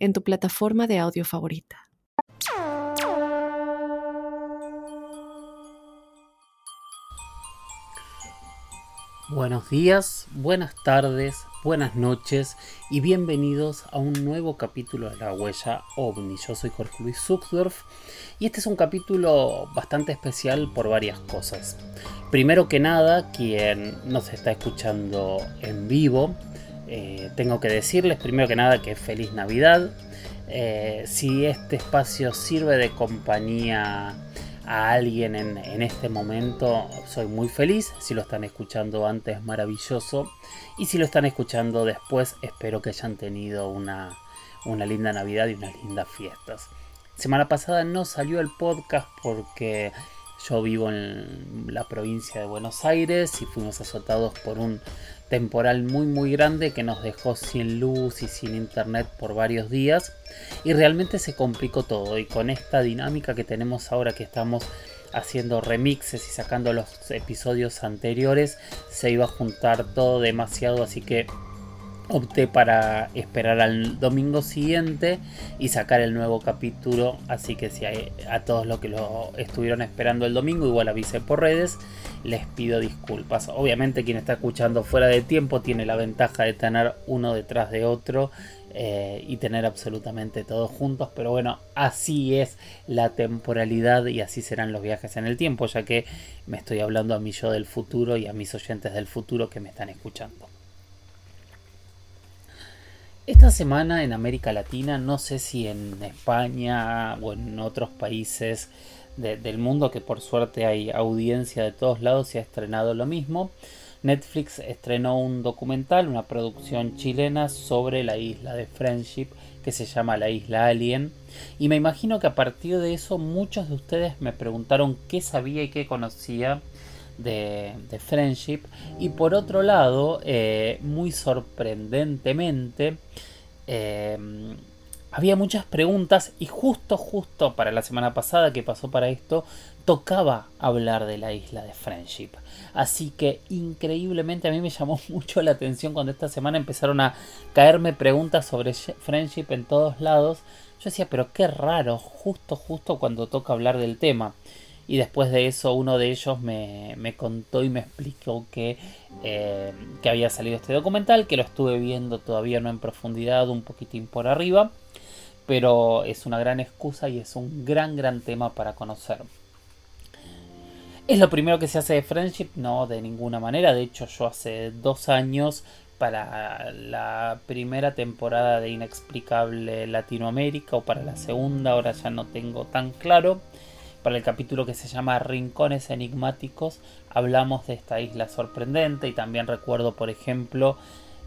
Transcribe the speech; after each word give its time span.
en 0.00 0.12
tu 0.12 0.24
plataforma 0.24 0.86
de 0.86 0.98
audio 0.98 1.24
favorita. 1.24 1.90
Buenos 9.32 9.70
días, 9.70 10.26
buenas 10.32 10.74
tardes, 10.82 11.36
buenas 11.62 11.94
noches 11.94 12.56
y 12.90 12.98
bienvenidos 12.98 13.84
a 13.92 13.98
un 13.98 14.24
nuevo 14.24 14.56
capítulo 14.56 15.08
de 15.08 15.18
La 15.18 15.32
Huella 15.32 15.84
OVNI. 15.96 16.34
Yo 16.48 16.56
soy 16.56 16.70
Jorge 16.70 17.04
Luis 17.04 17.20
Zuckdorf 17.20 17.84
y 18.40 18.46
este 18.46 18.58
es 18.58 18.66
un 18.66 18.74
capítulo 18.74 19.68
bastante 19.72 20.10
especial 20.10 20.72
por 20.74 20.88
varias 20.88 21.20
cosas. 21.20 21.78
Primero 22.32 22.68
que 22.68 22.80
nada, 22.80 23.30
quien 23.30 23.98
nos 24.04 24.32
está 24.32 24.50
escuchando 24.50 25.38
en 25.62 25.86
vivo, 25.86 26.34
eh, 26.92 27.30
tengo 27.36 27.60
que 27.60 27.68
decirles 27.68 28.18
primero 28.18 28.48
que 28.48 28.56
nada 28.56 28.82
que 28.82 28.96
feliz 28.96 29.32
Navidad. 29.32 29.92
Eh, 30.48 31.04
si 31.06 31.46
este 31.46 31.76
espacio 31.76 32.34
sirve 32.34 32.76
de 32.78 32.90
compañía 32.90 34.16
a 34.66 34.90
alguien 34.90 35.36
en, 35.36 35.82
este 35.82 36.08
momento, 36.08 36.90
soy 37.06 37.26
muy 37.26 37.48
feliz. 37.48 37.92
Si 38.00 38.12
lo 38.12 38.22
están 38.22 38.42
escuchando 38.42 39.06
antes, 39.06 39.40
maravilloso. 39.44 40.32
Y 40.78 40.86
si 40.86 40.98
lo 40.98 41.04
están 41.04 41.24
escuchando 41.26 41.84
después, 41.84 42.34
espero 42.42 42.82
que 42.82 42.88
hayan 42.88 43.16
tenido 43.16 43.68
una, 43.68 44.18
una 44.64 44.84
linda 44.84 45.12
Navidad 45.12 45.46
y 45.46 45.54
unas 45.54 45.76
lindas 45.84 46.08
fiestas. 46.08 46.66
Semana 47.14 47.46
pasada 47.46 47.84
no 47.84 48.04
salió 48.04 48.40
el 48.40 48.50
podcast 48.58 49.06
porque 49.22 49.92
yo 50.48 50.62
vivo 50.62 50.90
en 50.90 51.66
la 51.68 51.84
provincia 51.88 52.40
de 52.40 52.46
Buenos 52.46 52.84
Aires 52.84 53.42
y 53.42 53.46
fuimos 53.46 53.80
azotados 53.80 54.38
por 54.38 54.58
un 54.58 54.80
temporal 55.28 55.84
muy 55.84 56.06
muy 56.06 56.32
grande 56.32 56.72
que 56.72 56.82
nos 56.82 57.02
dejó 57.02 57.36
sin 57.36 57.78
luz 57.78 58.22
y 58.22 58.28
sin 58.28 58.54
internet 58.54 59.06
por 59.18 59.34
varios 59.34 59.70
días. 59.70 60.12
Y 60.64 60.72
realmente 60.72 61.18
se 61.18 61.34
complicó 61.34 61.82
todo. 61.82 62.18
Y 62.18 62.26
con 62.26 62.50
esta 62.50 62.80
dinámica 62.80 63.34
que 63.34 63.44
tenemos 63.44 63.92
ahora 63.92 64.12
que 64.12 64.24
estamos 64.24 64.64
haciendo 65.12 65.60
remixes 65.60 66.26
y 66.28 66.30
sacando 66.30 66.72
los 66.72 67.10
episodios 67.10 67.82
anteriores 67.82 68.58
se 68.90 69.10
iba 69.10 69.24
a 69.24 69.28
juntar 69.28 69.94
todo 69.94 70.20
demasiado. 70.20 70.82
Así 70.82 71.00
que 71.00 71.26
opté 72.10 72.46
para 72.46 73.08
esperar 73.14 73.60
al 73.60 74.00
domingo 74.00 74.42
siguiente 74.42 75.18
y 75.58 75.68
sacar 75.68 76.00
el 76.00 76.14
nuevo 76.14 76.40
capítulo. 76.40 77.16
Así 77.28 77.56
que 77.56 77.70
si 77.70 77.84
hay, 77.84 78.12
a 78.28 78.40
todos 78.40 78.66
los 78.66 78.80
que 78.80 78.88
lo 78.88 79.32
estuvieron 79.36 79.82
esperando 79.82 80.26
el 80.26 80.34
domingo, 80.34 80.66
igual 80.66 80.88
avisé 80.88 81.20
por 81.20 81.40
redes, 81.40 81.78
les 82.24 82.46
pido 82.46 82.80
disculpas. 82.80 83.48
Obviamente 83.48 84.04
quien 84.04 84.16
está 84.16 84.34
escuchando 84.34 84.82
fuera 84.82 85.06
de 85.06 85.22
tiempo 85.22 85.60
tiene 85.60 85.86
la 85.86 85.96
ventaja 85.96 86.44
de 86.44 86.52
tener 86.52 86.94
uno 87.06 87.34
detrás 87.34 87.70
de 87.70 87.84
otro. 87.84 88.30
Eh, 88.72 89.24
y 89.26 89.38
tener 89.38 89.66
absolutamente 89.66 90.44
todos 90.44 90.70
juntos, 90.70 91.08
pero 91.16 91.32
bueno, 91.32 91.58
así 91.74 92.38
es 92.38 92.56
la 92.86 93.08
temporalidad 93.08 94.06
y 94.06 94.20
así 94.20 94.42
serán 94.42 94.70
los 94.70 94.80
viajes 94.80 95.16
en 95.16 95.26
el 95.26 95.36
tiempo, 95.36 95.66
ya 95.66 95.82
que 95.82 96.04
me 96.46 96.56
estoy 96.56 96.78
hablando 96.78 97.16
a 97.16 97.18
mi 97.18 97.32
yo 97.32 97.50
del 97.50 97.66
futuro 97.66 98.16
y 98.16 98.28
a 98.28 98.32
mis 98.32 98.54
oyentes 98.54 98.92
del 98.92 99.08
futuro 99.08 99.50
que 99.50 99.58
me 99.58 99.70
están 99.70 99.88
escuchando. 99.88 100.49
Esta 103.30 103.52
semana 103.52 104.02
en 104.02 104.12
América 104.12 104.52
Latina, 104.52 104.98
no 104.98 105.16
sé 105.16 105.38
si 105.38 105.68
en 105.68 106.02
España 106.02 107.14
o 107.22 107.32
en 107.32 107.60
otros 107.60 107.88
países 107.88 108.70
del 109.16 109.56
mundo, 109.56 109.92
que 109.92 110.00
por 110.00 110.20
suerte 110.20 110.66
hay 110.66 110.90
audiencia 110.90 111.62
de 111.62 111.70
todos 111.70 112.00
lados, 112.00 112.26
se 112.26 112.38
ha 112.38 112.42
estrenado 112.42 112.92
lo 112.92 113.06
mismo. 113.06 113.52
Netflix 114.02 114.58
estrenó 114.58 115.16
un 115.16 115.44
documental, 115.44 116.08
una 116.08 116.24
producción 116.24 116.96
chilena 116.96 117.48
sobre 117.48 118.02
la 118.02 118.16
isla 118.16 118.54
de 118.54 118.66
Friendship 118.66 119.28
que 119.62 119.70
se 119.70 119.86
llama 119.86 120.16
La 120.16 120.28
Isla 120.28 120.66
Alien. 120.66 121.12
Y 121.60 121.68
me 121.68 121.76
imagino 121.76 122.18
que 122.18 122.26
a 122.26 122.34
partir 122.34 122.78
de 122.78 122.94
eso 122.94 123.16
muchos 123.16 123.68
de 123.68 123.76
ustedes 123.76 124.20
me 124.20 124.32
preguntaron 124.32 124.98
qué 125.06 125.20
sabía 125.20 125.62
y 125.62 125.70
qué 125.70 125.86
conocía 125.86 126.62
de, 127.22 128.00
Friendship. 128.04 128.60
Y 128.98 129.10
por 129.10 129.34
otro 129.34 129.62
lado, 129.62 130.20
eh, 130.24 130.78
muy 130.82 131.12
sorprendentemente, 131.12 132.96
eh, 133.66 134.18
había 135.12 135.34
muchas 135.34 135.64
preguntas 135.64 136.32
y 136.38 136.46
justo, 136.46 136.96
justo 136.96 137.54
para 137.56 137.72
la 137.72 137.82
semana 137.82 138.14
pasada 138.14 138.52
que 138.52 138.62
pasó 138.62 138.90
para 138.92 139.08
esto, 139.08 139.44
tocaba 139.84 140.46
hablar 140.60 141.04
de 141.04 141.18
la 141.18 141.32
isla 141.32 141.62
de 141.62 141.72
Friendship. 141.72 142.30
Así 142.74 143.10
que 143.10 143.40
increíblemente 143.48 144.46
a 144.46 144.52
mí 144.52 144.60
me 144.60 144.70
llamó 144.70 145.00
mucho 145.08 145.42
la 145.42 145.50
atención 145.52 145.94
cuando 145.94 146.12
esta 146.12 146.28
semana 146.28 146.58
empezaron 146.58 147.00
a 147.00 147.14
caerme 147.54 147.92
preguntas 147.92 148.46
sobre 148.46 148.72
Friendship 148.72 149.46
en 149.48 149.64
todos 149.64 150.00
lados. 150.00 150.38
Yo 150.78 150.84
decía, 150.84 151.08
pero 151.10 151.32
qué 151.32 151.48
raro, 151.48 151.98
justo, 151.98 152.54
justo 152.54 152.98
cuando 153.00 153.26
toca 153.26 153.52
hablar 153.52 153.78
del 153.78 153.98
tema 153.98 154.34
y 154.90 154.96
después 154.96 155.30
de 155.30 155.46
eso 155.46 155.72
uno 155.72 155.98
de 155.98 156.10
ellos 156.10 156.40
me, 156.40 157.14
contó 157.16 157.62
y 157.62 157.68
me 157.68 157.78
explicó 157.78 158.46
que, 158.50 158.76
eh, 159.22 159.72
que 160.02 160.10
había 160.10 160.28
salido 160.30 160.56
este 160.56 160.72
documental, 160.72 161.28
que 161.28 161.36
lo 161.36 161.44
estuve 161.44 161.78
viendo 161.78 162.18
todavía 162.18 162.58
no 162.58 162.70
en 162.70 162.80
profundidad, 162.80 163.48
un 163.48 163.62
poquitín 163.62 164.08
por 164.08 164.26
arriba, 164.26 164.72
pero 165.46 166.02
es 166.02 166.26
una 166.26 166.40
gran 166.40 166.58
excusa 166.58 167.08
y 167.08 167.20
es 167.20 167.36
un 167.36 167.64
gran, 167.64 167.94
gran 167.94 168.20
tema 168.20 168.52
para 168.52 168.74
conocer. 168.74 169.18
¿Es 171.06 171.20
lo 171.20 171.30
primero 171.30 171.60
que 171.60 171.68
se 171.68 171.78
hace 171.78 171.94
de 171.94 172.02
Friendship? 172.02 172.48
No, 172.56 172.88
de 172.88 173.00
ninguna 173.00 173.38
manera. 173.38 173.72
De 173.72 173.82
hecho, 173.82 174.06
yo 174.06 174.26
hace 174.26 174.72
dos 174.72 175.08
años, 175.08 175.62
para 175.98 176.72
la 176.72 177.38
primera 177.46 177.94
temporada 177.94 178.58
de 178.58 178.70
Inexplicable 178.70 179.86
Latinoamérica 179.86 180.76
o 180.76 180.80
para 180.80 181.04
la 181.04 181.14
segunda, 181.14 181.72
ahora 181.72 181.92
ya 181.92 182.10
no 182.10 182.24
tengo 182.24 182.64
tan 182.64 182.90
claro, 182.90 183.40
para 184.02 184.16
el 184.16 184.22
capítulo 184.22 184.66
que 184.66 184.74
se 184.74 184.88
llama 184.88 185.18
Rincones 185.18 185.90
Enigmáticos 185.90 186.80
hablamos 187.10 187.66
de 187.66 187.74
esta 187.74 188.00
isla 188.00 188.28
sorprendente 188.28 189.08
y 189.08 189.12
también 189.12 189.46
recuerdo 189.46 189.94
por 189.94 190.10
ejemplo 190.10 190.76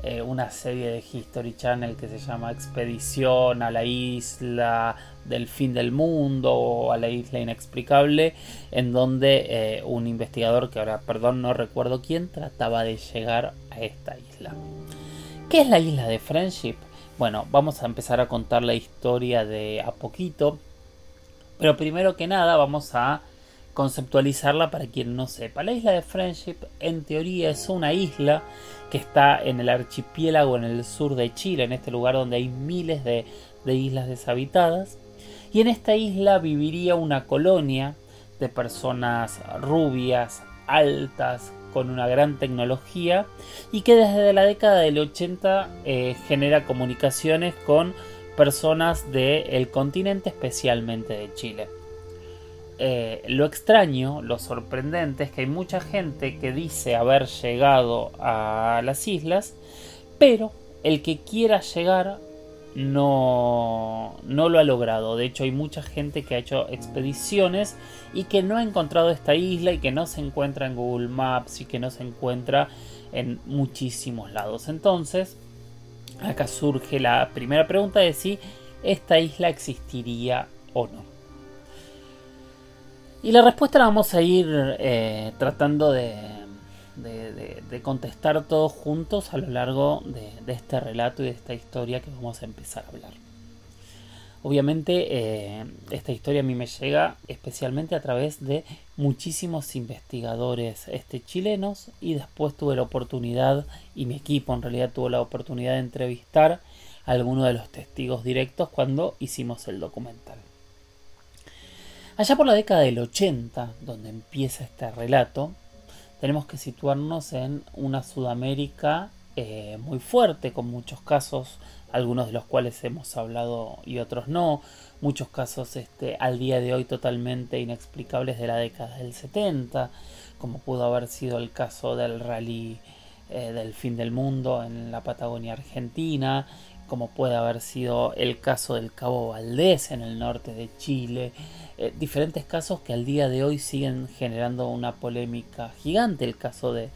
eh, 0.02 0.22
una 0.22 0.52
serie 0.52 0.90
de 0.90 1.04
History 1.14 1.56
Channel 1.56 1.96
que 1.96 2.10
se 2.10 2.20
llama 2.20 2.52
Expedición 2.52 3.62
a 3.62 3.72
la 3.72 3.86
isla 3.86 4.98
del 5.24 5.48
fin 5.48 5.74
del 5.74 5.92
mundo 5.92 6.54
o 6.54 6.92
a 6.92 6.98
la 6.98 7.10
isla 7.10 7.40
inexplicable 7.40 8.34
en 8.72 8.92
donde 8.92 9.46
eh, 9.48 9.84
un 9.86 10.08
investigador 10.08 10.70
que 10.70 10.80
ahora 10.80 11.00
perdón 11.02 11.42
no 11.42 11.54
recuerdo 11.54 12.02
quién 12.02 12.28
trataba 12.28 12.84
de 12.84 12.98
llegar 12.98 13.54
a 13.72 13.80
esta 13.80 14.18
isla. 14.18 14.54
¿Qué 15.50 15.62
es 15.62 15.70
la 15.70 15.80
isla 15.80 16.08
de 16.08 16.20
Friendship? 16.20 16.76
Bueno, 17.18 17.46
vamos 17.52 17.84
a 17.84 17.86
empezar 17.86 18.20
a 18.20 18.28
contar 18.28 18.64
la 18.64 18.74
historia 18.74 19.46
de 19.46 19.82
a 19.82 19.92
poquito 19.92 20.58
pero 21.58 21.78
primero 21.78 22.16
que 22.16 22.28
nada 22.28 22.58
vamos 22.58 22.96
a 22.96 23.22
conceptualizarla 23.74 24.70
para 24.72 24.88
quien 24.88 25.16
no 25.16 25.28
sepa. 25.28 25.64
La 25.64 25.72
isla 25.72 25.92
de 25.92 26.02
Friendship 26.02 26.58
en 26.80 27.04
teoría 27.04 27.50
es 27.50 27.70
una 27.70 27.94
isla 27.94 28.44
que 28.92 28.98
está 28.98 29.42
en 29.44 29.60
el 29.60 29.70
archipiélago 29.70 30.56
en 30.58 30.64
el 30.64 30.84
sur 30.84 31.16
de 31.16 31.34
Chile, 31.34 31.64
en 31.64 31.74
este 31.74 31.92
lugar 31.92 32.16
donde 32.16 32.38
hay 32.38 32.50
miles 32.50 33.04
de, 33.04 33.26
islas 33.66 34.08
deshabitadas. 34.08 34.98
Y 35.52 35.62
en 35.62 35.68
esta 35.68 35.96
isla 35.96 36.40
viviría 36.40 36.96
una 36.96 37.26
colonia 37.26 37.96
de 38.40 38.50
personas 38.50 39.40
rubias, 39.62 40.44
altas, 40.68 41.52
con 41.74 41.90
una 41.90 42.08
gran 42.08 42.38
tecnología 42.38 43.26
y 43.72 43.82
que 43.82 43.96
desde 43.96 44.32
la 44.32 44.44
década 44.44 44.80
del 44.80 45.00
80 45.00 45.70
eh, 45.86 46.16
genera 46.28 46.66
comunicaciones 46.66 47.56
con 47.66 47.96
personas 48.36 49.12
del 49.12 49.70
continente, 49.70 50.30
especialmente 50.30 51.14
de 51.14 51.34
Chile. 51.34 51.68
Eh, 52.80 53.24
lo 53.28 53.46
extraño, 53.46 54.22
lo 54.22 54.40
sorprendente 54.40 55.24
es 55.24 55.32
que 55.32 55.42
hay 55.42 55.48
mucha 55.48 55.80
gente 55.80 56.40
que 56.40 56.52
dice 56.52 56.96
haber 56.96 57.28
llegado 57.28 58.12
a 58.20 58.82
las 58.84 59.08
islas, 59.08 59.54
pero 60.18 60.52
el 60.84 61.02
que 61.02 61.20
quiera 61.20 61.62
llegar 61.62 62.20
no, 62.76 64.16
no 64.24 64.50
lo 64.50 64.60
ha 64.60 64.64
logrado. 64.64 65.16
De 65.16 65.26
hecho, 65.26 65.44
hay 65.44 65.52
mucha 65.52 65.84
gente 65.84 66.24
que 66.24 66.36
ha 66.36 66.40
hecho 66.40 66.68
expediciones 66.70 67.76
y 68.14 68.24
que 68.26 68.42
no 68.42 68.58
ha 68.58 68.64
encontrado 68.64 69.12
esta 69.12 69.36
isla 69.36 69.72
y 69.72 69.78
que 69.78 69.92
no 69.92 70.08
se 70.08 70.22
encuentra 70.22 70.66
en 70.66 70.76
Google 70.76 71.08
Maps 71.08 71.62
y 71.62 71.66
que 71.66 71.80
no 71.80 71.92
se 71.92 72.04
encuentra 72.04 72.70
en 73.12 73.40
muchísimos 73.46 74.32
lados. 74.32 74.68
Entonces, 74.68 75.38
acá 76.24 76.48
surge 76.48 77.00
la 77.00 77.30
primera 77.34 77.68
pregunta 77.68 78.00
de 78.00 78.14
si 78.14 78.40
esta 78.84 79.20
isla 79.20 79.50
existiría 79.50 80.48
o 80.74 80.88
no. 80.88 81.04
Y 83.24 83.32
la 83.32 83.42
respuesta 83.42 83.80
la 83.80 83.86
vamos 83.86 84.14
a 84.14 84.22
ir 84.22 84.48
eh, 84.80 85.32
tratando 85.38 85.92
de, 85.92 86.22
contestar 87.82 88.44
todos 88.44 88.72
juntos 88.72 89.34
a 89.34 89.38
lo 89.38 89.48
largo 89.48 90.04
de, 90.06 90.54
este 90.54 90.80
relato 90.80 91.24
y 91.24 91.28
de 91.28 91.32
esta 91.32 91.54
historia 91.54 92.02
que 92.02 92.12
vamos 92.12 92.42
a 92.42 92.46
empezar 92.46 92.84
a 92.86 92.90
hablar. 92.90 93.23
Obviamente 94.46 95.08
eh, 95.10 95.66
esta 95.90 96.12
historia 96.12 96.42
a 96.42 96.44
mí 96.44 96.54
me 96.54 96.68
llega 96.68 97.16
especialmente 97.30 97.96
a 97.96 98.02
través 98.02 98.44
de 98.46 98.66
muchísimos 98.98 99.74
investigadores 99.78 100.90
este, 100.90 101.24
chilenos 101.24 101.92
y 102.02 102.16
después 102.16 102.54
tuve 102.54 102.76
la 102.76 102.82
oportunidad 102.82 103.66
y 103.96 104.06
mi 104.06 104.16
equipo 104.16 104.54
en 104.54 104.62
realidad 104.62 104.92
tuvo 104.94 105.08
la 105.08 105.22
oportunidad 105.22 105.74
de 105.74 105.80
entrevistar 105.80 106.60
a 107.06 107.12
algunos 107.12 107.46
de 107.46 107.54
los 107.54 107.70
testigos 107.70 108.26
directos 108.26 108.68
cuando 108.68 109.16
hicimos 109.18 109.70
el 109.70 109.80
documental. 109.80 110.38
Allá 112.18 112.36
por 112.36 112.46
la 112.46 112.54
década 112.54 112.82
del 112.82 113.00
80, 113.00 113.72
donde 113.80 114.10
empieza 114.10 114.66
este 114.66 114.92
relato, 114.92 115.54
tenemos 116.20 116.46
que 116.46 116.58
situarnos 116.58 117.32
en 117.32 117.64
una 117.74 118.04
Sudamérica 118.04 119.10
eh, 119.38 119.78
muy 119.82 120.00
fuerte, 120.00 120.52
con 120.52 120.68
muchos 120.68 121.02
casos 121.02 121.58
algunos 121.94 122.28
de 122.28 122.34
los 122.34 122.44
cuales 122.44 122.84
hemos 122.84 123.16
hablado 123.16 123.78
y 123.86 124.00
otros 124.00 124.28
no, 124.28 124.62
muchos 125.00 125.30
casos 125.30 125.76
este, 125.76 126.18
al 126.20 126.40
día 126.40 126.60
de 126.60 126.74
hoy 126.74 126.86
totalmente 126.86 127.60
inexplicables 127.60 128.40
de 128.40 128.48
la 128.48 128.58
década 128.58 128.98
del 128.98 129.14
70, 129.14 129.92
como 130.40 130.58
pudo 130.58 130.84
haber 130.84 131.08
sido 131.08 131.38
el 131.38 131.52
caso 131.52 131.96
del 131.96 132.20
rally 132.20 132.80
eh, 133.30 133.52
del 133.54 133.74
fin 133.74 133.96
del 133.96 134.12
mundo 134.12 134.64
en 134.64 134.92
la 134.92 135.02
Patagonia 135.02 135.54
Argentina, 135.54 136.48
como 136.88 137.10
puede 137.10 137.36
haber 137.36 137.62
sido 137.62 138.14
el 138.16 138.40
caso 138.40 138.74
del 138.74 138.92
Cabo 138.92 139.30
Valdés 139.30 139.92
en 139.92 140.02
el 140.02 140.18
norte 140.18 140.54
de 140.54 140.70
Chile, 140.78 141.32
eh, 141.78 141.94
diferentes 142.00 142.44
casos 142.44 142.82
que 142.82 142.94
al 142.94 143.06
día 143.06 143.30
de 143.30 143.44
hoy 143.44 143.60
siguen 143.60 144.08
generando 144.08 144.68
una 144.68 144.94
polémica 144.94 145.72
gigante, 145.82 146.26
el 146.26 146.38
caso 146.38 146.74
de, 146.74 146.90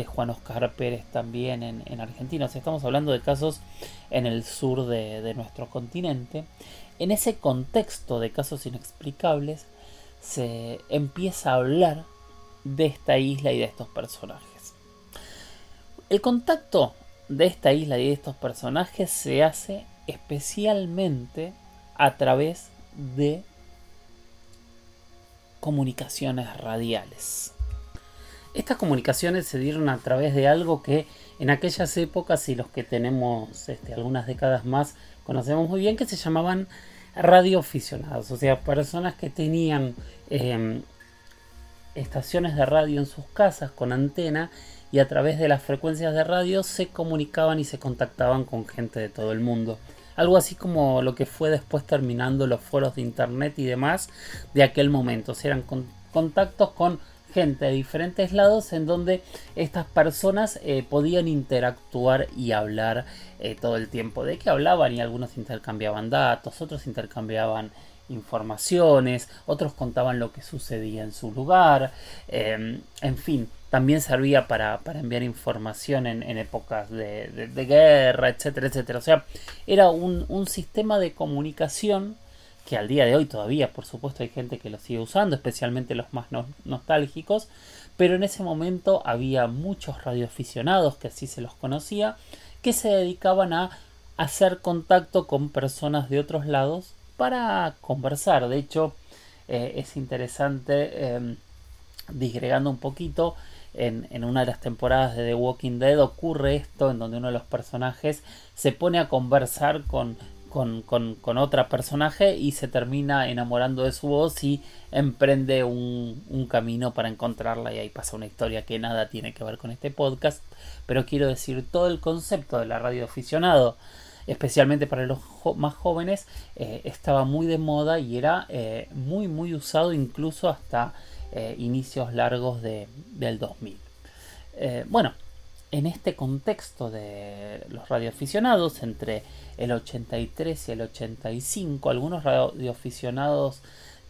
de 0.00 0.06
Juan 0.06 0.30
Oscar 0.30 0.72
Pérez 0.72 1.04
también 1.12 1.62
en, 1.62 2.00
Argentina. 2.00 2.46
O 2.46 2.48
sea, 2.48 2.58
estamos 2.58 2.84
hablando 2.84 3.12
de 3.12 3.20
casos 3.20 3.60
en 4.10 4.26
el 4.26 4.44
sur 4.44 4.86
de, 4.86 5.34
nuestro 5.34 5.68
continente. 5.68 6.44
En 6.98 7.10
ese 7.10 7.36
contexto 7.36 8.18
de 8.18 8.30
casos 8.30 8.64
inexplicables 8.66 9.66
se 10.22 10.80
empieza 10.88 11.50
a 11.50 11.56
hablar 11.56 12.04
de 12.64 12.86
esta 12.86 13.18
isla 13.18 13.52
y 13.52 13.58
de 13.58 13.64
estos 13.64 13.88
personajes. 13.88 14.74
El 16.08 16.20
contacto 16.20 16.94
de 17.28 17.46
esta 17.46 17.72
isla 17.72 17.98
y 17.98 18.06
de 18.06 18.12
estos 18.12 18.36
personajes 18.36 19.10
se 19.10 19.44
hace 19.44 19.84
especialmente 20.06 21.52
a 21.94 22.16
través 22.16 22.68
de 23.16 23.42
comunicaciones 25.60 26.56
radiales. 26.56 27.52
Estas 28.52 28.76
comunicaciones 28.76 29.46
se 29.46 29.58
dieron 29.58 29.88
a 29.88 29.98
través 29.98 30.34
de 30.34 30.48
algo 30.48 30.82
que 30.82 31.06
en 31.38 31.50
aquellas 31.50 31.96
épocas 31.96 32.48
y 32.48 32.54
los 32.54 32.66
que 32.68 32.82
tenemos 32.82 33.68
este, 33.68 33.94
algunas 33.94 34.26
décadas 34.26 34.64
más 34.64 34.96
conocemos 35.24 35.68
muy 35.68 35.80
bien 35.80 35.96
que 35.96 36.06
se 36.06 36.16
llamaban 36.16 36.66
radioaficionados, 37.14 38.30
o 38.30 38.36
sea, 38.36 38.60
personas 38.60 39.14
que 39.14 39.30
tenían 39.30 39.94
em, 40.30 40.82
estaciones 41.94 42.56
de 42.56 42.66
radio 42.66 43.00
en 43.00 43.06
sus 43.06 43.24
casas 43.26 43.70
con 43.70 43.92
antena 43.92 44.50
y 44.92 44.98
a 44.98 45.08
través 45.08 45.38
de 45.38 45.48
las 45.48 45.62
frecuencias 45.62 46.14
de 46.14 46.24
radio 46.24 46.62
se 46.62 46.88
comunicaban 46.88 47.60
y 47.60 47.64
se 47.64 47.78
contactaban 47.78 48.44
con 48.44 48.66
gente 48.66 49.00
de 49.00 49.08
todo 49.08 49.32
el 49.32 49.40
mundo. 49.40 49.78
Algo 50.16 50.36
así 50.36 50.54
como 50.54 51.02
lo 51.02 51.14
que 51.14 51.26
fue 51.26 51.50
después 51.50 51.84
terminando 51.84 52.46
los 52.46 52.60
foros 52.60 52.96
de 52.96 53.02
internet 53.02 53.54
y 53.58 53.64
demás 53.64 54.10
de 54.52 54.62
aquel 54.62 54.90
momento. 54.90 55.32
O 55.32 55.34
sea, 55.34 55.52
eran 55.52 55.64
contactos 56.12 56.70
con 56.70 56.98
gente 57.30 57.64
de 57.66 57.72
diferentes 57.72 58.32
lados 58.32 58.72
en 58.72 58.86
donde 58.86 59.22
estas 59.56 59.86
personas 59.86 60.60
eh, 60.62 60.84
podían 60.88 61.28
interactuar 61.28 62.26
y 62.36 62.52
hablar 62.52 63.06
eh, 63.38 63.56
todo 63.60 63.76
el 63.76 63.88
tiempo. 63.88 64.24
De 64.24 64.38
qué 64.38 64.50
hablaban 64.50 64.94
y 64.94 65.00
algunos 65.00 65.36
intercambiaban 65.36 66.10
datos, 66.10 66.60
otros 66.60 66.86
intercambiaban 66.86 67.70
informaciones, 68.10 69.28
otros 69.46 69.72
contaban 69.72 70.18
lo 70.18 70.32
que 70.32 70.42
sucedía 70.42 71.02
en 71.02 71.12
su 71.12 71.32
lugar, 71.32 71.92
em, 72.28 72.80
en 73.02 73.16
fin, 73.16 73.48
también 73.70 74.00
servía 74.00 74.48
para, 74.48 74.80
enviar 74.94 75.22
información 75.22 76.06
en, 76.08 76.38
épocas 76.38 76.90
de, 76.90 77.50
guerra, 77.68 78.28
etcétera, 78.30 78.66
etcétera. 78.66 78.98
O 78.98 79.02
sea, 79.02 79.24
era 79.66 79.90
un, 79.90 80.24
un 80.28 80.48
sistema 80.48 80.98
de 80.98 81.12
comunicación 81.12 82.16
que 82.66 82.76
al 82.76 82.88
día 82.88 83.04
de 83.04 83.16
hoy 83.16 83.26
todavía, 83.26 83.72
por 83.72 83.84
supuesto, 83.84 84.22
hay 84.22 84.28
gente 84.28 84.58
que 84.58 84.70
lo 84.70 84.78
sigue 84.78 85.00
usando, 85.00 85.36
especialmente 85.36 85.94
los 85.94 86.12
más 86.12 86.26
nostálgicos, 86.64 87.48
pero 87.96 88.14
en 88.14 88.22
ese 88.22 88.42
momento 88.42 89.02
había 89.04 89.46
muchos 89.46 90.04
radioaficionados, 90.04 90.96
que 90.96 91.08
así 91.08 91.26
se 91.26 91.40
los 91.40 91.54
conocía, 91.54 92.16
que 92.62 92.72
se 92.72 92.88
dedicaban 92.88 93.52
a 93.52 93.70
hacer 94.16 94.58
contacto 94.60 95.26
con 95.26 95.48
personas 95.48 96.10
de 96.10 96.18
otros 96.18 96.46
lados 96.46 96.94
para 97.16 97.74
conversar. 97.80 98.48
De 98.48 98.58
hecho, 98.58 98.94
eh, 99.48 99.74
es 99.76 99.96
interesante, 99.96 101.14
em, 101.14 101.36
disgregando 102.08 102.70
un 102.70 102.78
poquito, 102.78 103.34
en, 103.74 104.06
en, 104.10 104.24
una 104.24 104.40
de 104.40 104.46
las 104.46 104.60
temporadas 104.60 105.16
de 105.16 105.26
The 105.26 105.34
Walking 105.34 105.78
Dead 105.78 106.00
ocurre 106.00 106.56
esto, 106.56 106.90
en 106.90 106.98
donde 106.98 107.18
uno 107.18 107.28
de 107.28 107.34
los 107.34 107.42
personajes 107.42 108.22
se 108.54 108.72
pone 108.72 108.98
a 108.98 109.08
conversar 109.08 109.82
con 109.82 110.16
con, 110.50 110.82
con, 110.82 111.38
otra 111.38 111.68
personaje 111.68 112.36
y 112.36 112.52
se 112.52 112.68
termina 112.68 113.28
enamorando 113.30 113.84
de 113.84 113.92
su 113.92 114.08
voz 114.08 114.44
y 114.44 114.62
emprende 114.92 115.64
un, 115.64 116.46
camino 116.50 116.92
para 116.92 117.08
encontrarla 117.08 117.72
y 117.72 117.78
ahí 117.78 117.88
pasa 117.88 118.16
una 118.16 118.26
historia 118.26 118.66
que 118.66 118.78
nada 118.78 119.08
tiene 119.08 119.32
que 119.32 119.44
ver 119.44 119.56
con 119.56 119.70
este 119.70 119.90
podcast. 119.90 120.42
Pero 120.86 121.06
quiero 121.06 121.28
decir 121.28 121.64
todo 121.70 121.86
el 121.86 122.00
concepto 122.00 122.58
de 122.58 122.66
la 122.66 122.78
radio 122.78 123.04
aficionado 123.04 123.76
especialmente 124.26 124.86
para 124.86 125.06
los 125.06 125.18
más 125.56 125.74
jóvenes 125.74 126.26
eh, 126.54 126.82
estaba 126.84 127.24
muy 127.24 127.46
de 127.46 127.56
moda 127.56 127.98
y 127.98 128.18
era 128.18 128.46
eh, 128.50 128.88
muy 128.92 129.28
muy 129.28 129.54
usado 129.54 129.94
incluso 129.94 130.48
hasta 130.50 130.92
eh, 131.32 131.56
inicios 131.58 132.12
largos 132.12 132.60
de, 132.60 132.86
del 133.12 133.38
2000 133.38 133.78
bueno 134.88 135.14
en 135.72 135.86
este 135.86 136.16
contexto 136.16 136.90
de 136.90 137.64
los 137.68 137.88
radioaficionados, 137.88 138.82
entre 138.82 139.22
el 139.56 139.72
83 139.72 140.68
y 140.68 140.72
el 140.72 140.80
85, 140.82 141.90
algunos 141.90 142.24
radioaficionados 142.24 143.60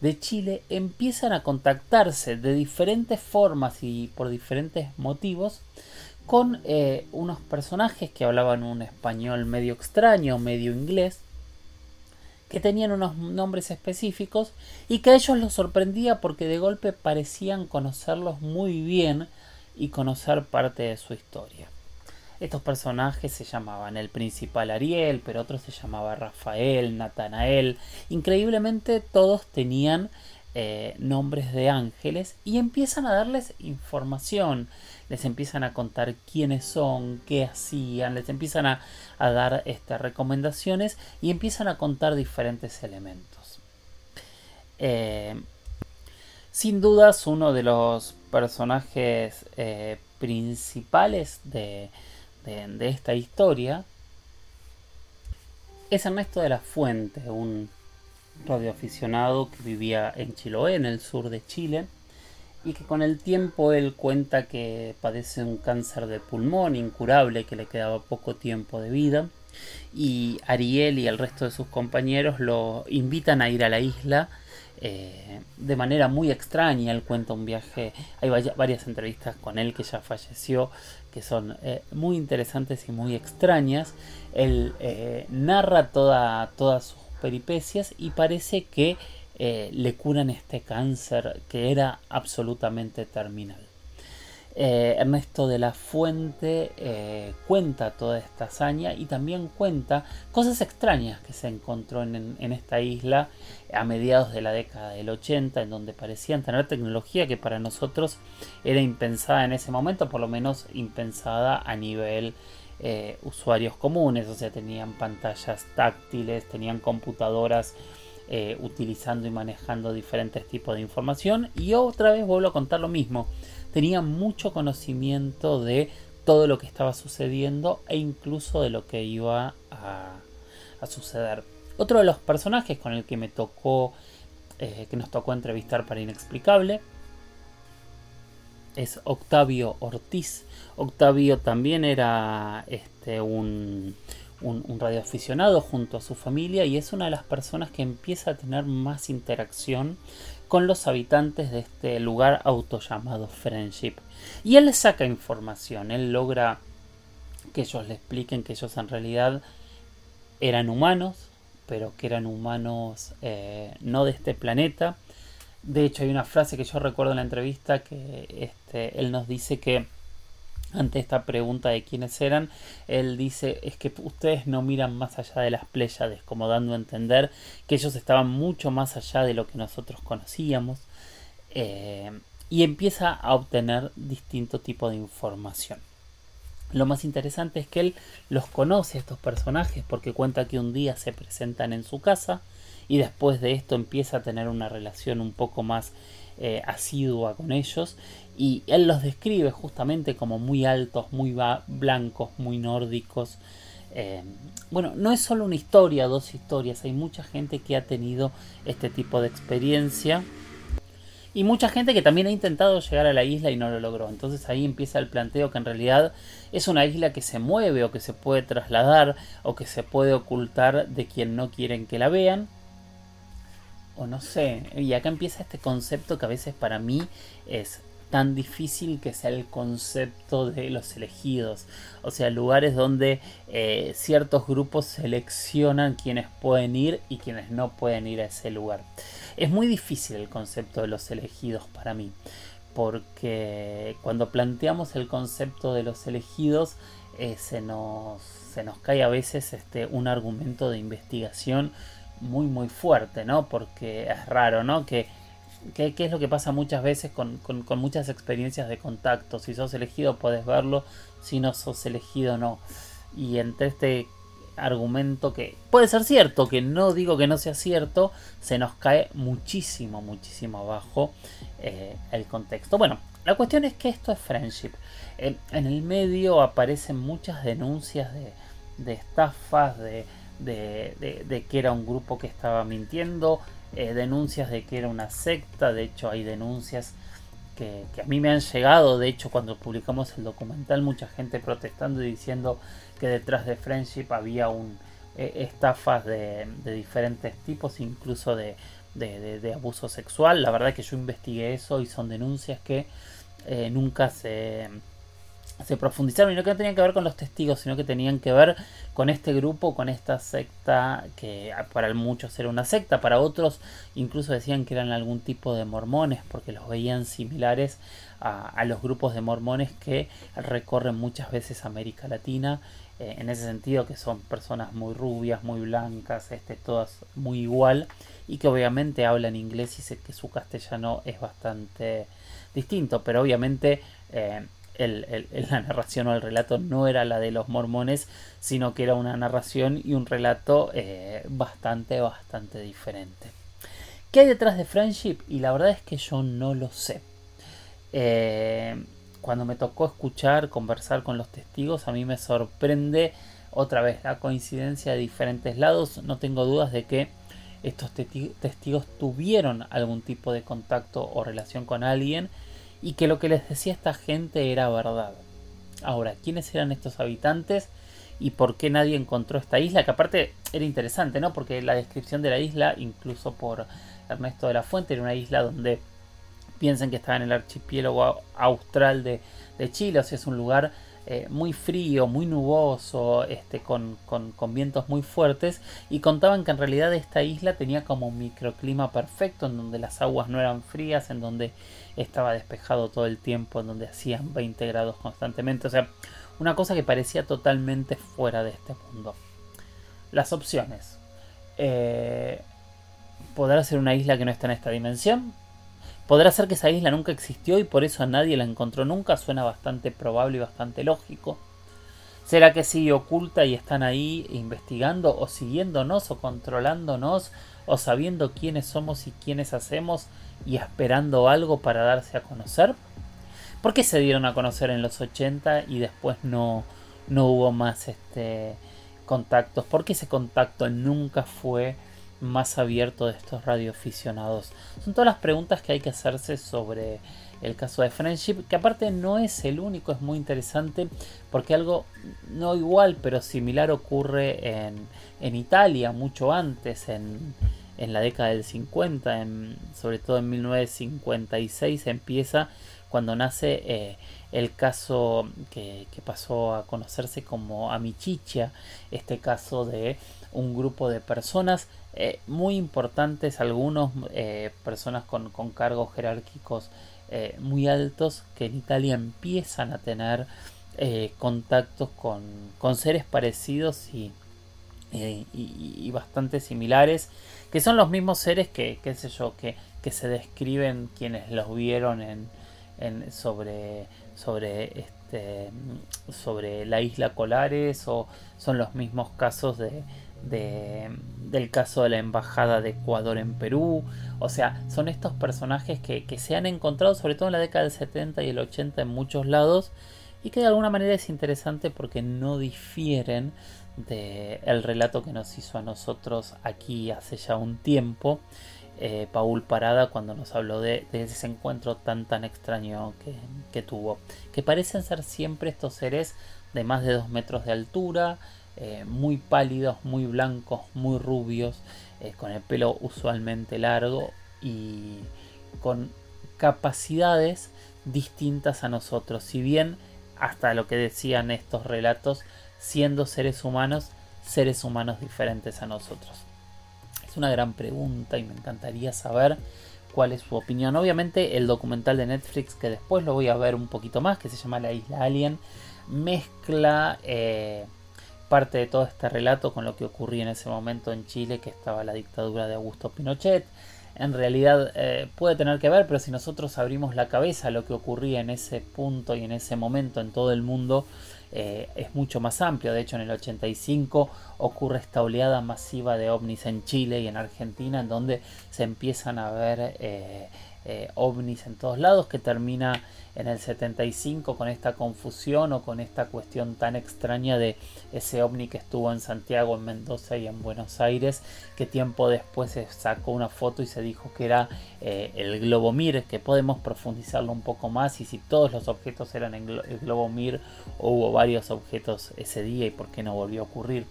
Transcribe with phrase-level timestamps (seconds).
[0.01, 5.61] de Chile empiezan a contactarse de diferentes formas y por diferentes motivos
[6.25, 11.19] con eh, unos personajes que hablaban un español medio extraño, medio inglés,
[12.49, 14.51] que tenían unos nombres específicos
[14.89, 19.27] y que a ellos los sorprendía porque de golpe parecían conocerlos muy bien
[19.75, 21.67] y conocer parte de su historia.
[22.39, 27.77] Estos personajes se llamaban el principal Ariel, pero otros se llamaba Rafael, Natanael.
[28.09, 30.09] Increíblemente todos tenían
[30.53, 34.67] eh, nombres de ángeles y empiezan a darles información,
[35.07, 38.81] les empiezan a contar quiénes son, qué hacían, les empiezan a,
[39.17, 43.59] dar estas recomendaciones y empiezan a contar diferentes elementos.
[44.79, 45.39] Eh,
[46.51, 51.89] sin dudas, uno de los personajes eh, principales de,
[52.79, 53.83] esta historia
[55.91, 57.69] es Ernesto de la Fuente, un
[58.47, 61.85] radioaficionado que vivía en Chiloé, en el sur de Chile,
[62.63, 67.55] y que con el tiempo él cuenta que padece un cáncer de pulmón incurable, que
[67.55, 69.27] le quedaba poco tiempo de vida,
[69.93, 74.29] y Ariel y el resto de sus compañeros lo invitan a ir a la isla
[74.81, 76.91] eh, de manera muy extraña.
[76.91, 80.71] Él cuenta un viaje, hay varias entrevistas con él que ya falleció,
[81.13, 83.93] que son eh, muy interesantes y muy extrañas.
[84.33, 88.97] Él eh, narra toda, toda su peripecias y parece que
[89.37, 93.70] le curan este cáncer que era absolutamente terminal.
[94.53, 100.03] Eh, Ernesto de la Fuente eh, cuenta toda esta hazaña y también cuenta
[100.33, 103.29] cosas extrañas que se encontró en, esta isla
[103.73, 108.17] a mediados de la década del 80, en donde parecían tener tecnología que para nosotros
[108.65, 112.33] era impensada en ese momento, por lo menos impensada a nivel
[112.81, 117.75] eh, usuarios comunes, o sea, tenían pantallas táctiles, tenían computadoras
[118.61, 121.49] utilizando y manejando diferentes tipos de información.
[121.53, 123.27] Y otra vez vuelvo a contar lo mismo
[123.73, 125.89] tenía mucho conocimiento de
[126.25, 130.17] todo lo que estaba sucediendo e incluso de lo que iba a,
[130.87, 131.43] suceder.
[131.77, 133.93] Otro de los personajes con el que me tocó,
[134.59, 136.81] eh, que nos tocó entrevistar para Inexplicable,
[138.75, 140.45] es Octavio Ortiz.
[140.75, 143.95] Octavio también era este, un,
[144.41, 148.31] un, un radioaficionado junto a su familia y es una de las personas que empieza
[148.31, 149.97] a tener más interacción
[150.51, 153.93] con los habitantes de este lugar auto llamado Friendship.
[154.43, 156.59] Y él le saca información, él logra
[157.53, 159.41] que ellos le expliquen que ellos en realidad
[160.41, 161.29] eran humanos,
[161.67, 164.97] pero que eran humanos eh, no de este planeta.
[165.63, 169.29] De hecho, hay una frase que yo recuerdo en la entrevista que este, él nos
[169.29, 169.85] dice que
[170.73, 172.49] ante esta pregunta de quiénes eran,
[172.87, 176.77] él dice es que ustedes no miran más allá de las Pléyades, como dando a
[176.77, 177.31] entender
[177.67, 180.79] que ellos estaban mucho más allá de lo que nosotros conocíamos.
[181.51, 182.11] Eh,
[182.51, 185.79] y empieza a obtener distinto tipo de información.
[186.73, 187.95] Lo más interesante es que él
[188.29, 192.41] los conoce a estos personajes porque cuenta que un día se presentan en su casa
[192.89, 195.93] y después de esto empieza a tener una relación un poco más
[196.43, 197.97] eh, asidua con ellos
[198.35, 201.35] y él los describe justamente como muy altos, muy
[201.67, 203.37] blancos, muy nórdicos.
[203.93, 204.23] Eh,
[204.71, 208.31] bueno, no es solo una historia, dos historias, hay mucha gente que ha tenido
[208.65, 210.23] este tipo de experiencia
[211.35, 214.09] y mucha gente que también ha intentado llegar a la isla y no lo logró.
[214.09, 216.11] Entonces ahí empieza el planteo que en realidad
[216.51, 220.13] es una isla que se mueve o que se puede trasladar o que se puede
[220.13, 222.49] ocultar de quien no quieren que la vean
[224.07, 227.01] no sé, y acá empieza este concepto que a veces para mí
[227.47, 227.81] es
[228.11, 231.65] tan difícil que sea el concepto de los elegidos,
[232.03, 238.05] o sea, lugares donde eh, ciertos grupos seleccionan quienes pueden ir y quienes no pueden
[238.05, 238.81] ir a ese lugar.
[239.37, 242.11] Es muy difícil el concepto de los elegidos para mí,
[242.75, 246.75] porque cuando planteamos el concepto de los elegidos
[247.17, 251.71] eh, se, nos, se nos cae a veces este, un argumento de investigación
[252.21, 253.47] muy muy fuerte, ¿no?
[253.49, 254.85] Porque es raro, ¿no?
[254.85, 255.07] Que,
[255.73, 259.39] que, es lo que pasa muchas veces con, con, muchas experiencias de contacto.
[259.39, 260.83] Si sos elegido puedes verlo,
[261.21, 262.59] si no sos elegido no.
[263.15, 264.07] Y entre este
[264.55, 269.09] argumento que puede ser cierto, que no digo que no sea cierto, se nos cae
[269.13, 271.11] muchísimo, muchísimo abajo
[271.59, 272.77] eh, el contexto.
[272.77, 274.71] Bueno, la cuestión es que esto es friendship.
[275.17, 278.33] en el medio aparecen muchas denuncias de,
[278.77, 280.05] de estafas, de,
[280.45, 283.39] de, que era un grupo que estaba mintiendo,
[283.75, 286.93] eh, denuncias de que era una secta, de hecho hay denuncias
[287.55, 292.03] que, a mí me han llegado, de hecho cuando publicamos el documental mucha gente protestando
[292.03, 292.59] y diciendo
[292.99, 294.77] que detrás de Friendship había un,
[295.17, 298.55] eh, estafas de, diferentes tipos, incluso de,
[298.95, 302.87] de, abuso sexual, la verdad que yo investigué eso y son denuncias que
[303.47, 304.69] eh, nunca se
[305.65, 308.31] se profundizaron y no que tenían que ver con los testigos, sino que tenían que
[308.31, 308.55] ver
[308.93, 313.59] con este grupo, con esta secta que para muchos era una secta, para otros
[313.95, 317.77] incluso decían que eran algún tipo de mormones porque los veían similares
[318.19, 322.61] a, los grupos de mormones que recorren muchas veces América Latina,
[322.99, 327.87] eh, en ese sentido que son personas muy rubias, muy blancas, este, todas muy igual
[328.27, 332.07] y que obviamente hablan inglés y sé que su castellano es bastante
[332.53, 333.81] distinto, pero obviamente...
[334.11, 334.45] Eh,
[334.77, 338.07] la narración o el relato no era la de los mormones,
[338.39, 343.29] sino que era una narración y un relato eh, bastante, bastante diferente.
[344.11, 345.19] ¿Qué hay detrás de Friendship?
[345.29, 347.01] Y la verdad es que yo no lo sé.
[347.93, 348.83] Eh,
[349.21, 353.13] cuando me tocó escuchar, conversar con los testigos, a mí me sorprende
[353.51, 356.03] otra vez la coincidencia de diferentes lados.
[356.03, 357.09] No tengo dudas de que
[357.63, 362.29] estos testigos tuvieron algún tipo de contacto o relación con alguien
[362.81, 365.13] y que lo que les decía esta gente era verdad.
[365.83, 367.69] Ahora, ¿quiénes eran estos habitantes
[368.19, 369.83] y por qué nadie encontró esta isla?
[369.83, 371.33] Que aparte era interesante, ¿no?
[371.33, 373.65] Porque la descripción de la isla, incluso por
[374.09, 375.79] Ernesto de la Fuente, era una isla donde
[376.59, 379.21] piensen que estaba en el archipiélago austral de,
[379.71, 380.71] Chile, o sea, es un lugar
[381.07, 383.97] eh, muy frío, muy nuboso, este, con,
[384.49, 389.47] vientos muy fuertes, y contaban que en realidad esta isla tenía como un microclima perfecto,
[389.47, 391.51] en donde las aguas no eran frías, en donde
[391.95, 395.87] estaba despejado todo el tiempo, en donde hacían 20 grados constantemente, o sea,
[396.39, 399.15] una cosa que parecía totalmente fuera de este mundo.
[400.11, 400.97] Las opciones.
[401.57, 402.41] Eh,
[403.35, 405.33] ¿Podrá ser una isla que no está en esta dimensión?
[406.11, 409.15] Podrá ser que esa isla nunca existió y por eso a nadie la encontró nunca,
[409.15, 411.37] suena bastante probable y bastante lógico.
[412.25, 417.31] ¿Será que sigue oculta y están ahí investigando o siguiéndonos o controlándonos
[417.65, 420.07] o sabiendo quiénes somos y quiénes hacemos
[420.45, 422.75] y esperando algo para darse a conocer?
[423.61, 426.65] ¿Por qué se dieron a conocer en los 80 y después no,
[427.07, 428.57] no hubo más este,
[429.05, 429.63] contactos?
[429.63, 431.77] ¿Por qué ese contacto nunca fue
[432.21, 434.51] más abierto de estos radioaficionados?
[434.83, 436.99] Son todas las preguntas que hay que hacerse sobre
[437.41, 440.87] el caso de Friendship, que aparte no es el único, es muy interesante
[441.31, 441.85] porque algo
[442.29, 444.87] no igual pero similar ocurre en,
[445.19, 447.33] en Italia mucho antes, en,
[447.77, 452.49] en, la década del 50, en, sobre todo en 1956 empieza
[452.89, 453.97] cuando nace eh,
[454.31, 458.51] el caso que, que, pasó a conocerse como Amichicha,
[458.91, 459.97] este caso de
[460.33, 466.69] un grupo de personas eh, muy importantes, algunos eh, personas con, cargos jerárquicos
[467.09, 470.27] eh, muy altos que en Italia empiezan a tener
[471.19, 472.23] contactos con,
[472.57, 474.11] con, seres parecidos y,
[474.91, 477.09] y, bastante similares,
[477.51, 481.53] que son los mismos seres que, qué sé yo, que, que se describen quienes los
[481.53, 482.29] vieron en,
[482.79, 485.51] en sobre, sobre este
[486.11, 488.07] sobre la isla Colares o
[488.37, 489.83] son los mismos casos de,
[490.29, 493.83] del caso de la Embajada de Ecuador en Perú.
[494.19, 497.71] O sea, son estos personajes que, se han encontrado sobre todo en la década del
[497.71, 499.71] 70 y el 80 en muchos lados
[500.23, 503.33] y que de alguna manera es interesante porque no difieren
[503.77, 508.19] del relato que nos hizo a nosotros aquí hace ya un tiempo.
[508.83, 513.15] Eh, Paul Parada cuando nos habló de, ese encuentro tan tan extraño que,
[513.51, 513.99] que, tuvo.
[514.31, 516.15] Que parecen ser siempre estos seres
[516.53, 518.17] de más de dos metros de altura,
[518.57, 521.57] eh, muy pálidos, muy blancos, muy rubios,
[521.99, 524.11] eh, con el pelo usualmente largo
[524.41, 524.99] y
[525.61, 525.91] con
[526.37, 527.49] capacidades
[527.85, 529.23] distintas a nosotros.
[529.23, 529.77] Si bien,
[530.19, 532.21] hasta lo que decían estos relatos,
[532.59, 533.89] siendo seres humanos,
[534.25, 536.11] seres humanos diferentes a nosotros.
[537.07, 539.37] Es una gran pregunta y me encantaría saber
[539.93, 540.75] cuál es su opinión.
[540.75, 544.29] Obviamente el documental de Netflix, que después lo voy a ver un poquito más, que
[544.29, 545.39] se llama La Isla Alien,
[545.87, 546.99] mezcla...
[547.03, 547.65] Eh,
[548.31, 551.49] parte de todo este relato con lo que ocurría en ese momento en Chile, que
[551.49, 553.45] estaba la dictadura de Augusto Pinochet.
[553.95, 557.65] En realidad eh, puede tener que ver, pero si nosotros abrimos la cabeza a lo
[557.65, 560.85] que ocurría en ese punto y en ese momento en todo el mundo,
[561.33, 562.71] eh, es mucho más amplio.
[562.71, 567.17] De hecho, en el 85 ocurre esta oleada masiva de ovnis en Chile y en
[567.17, 570.29] Argentina, en donde se empiezan a ver eh,
[570.95, 572.83] ovnis en todos lados, que termina
[573.15, 577.57] en el 75 con esta confusión o con esta cuestión tan extraña de
[577.91, 581.21] ese ovni que estuvo en Santiago, en Mendoza y en Buenos Aires,
[581.55, 585.71] que tiempo después se sacó una foto y se dijo que era eh, el globo
[585.71, 590.07] Mir, que podemos profundizarlo un poco más y si todos los objetos eran el globo
[590.09, 590.39] Mir
[590.77, 593.85] o hubo varios objetos ese día y por qué no volvió a ocurrir.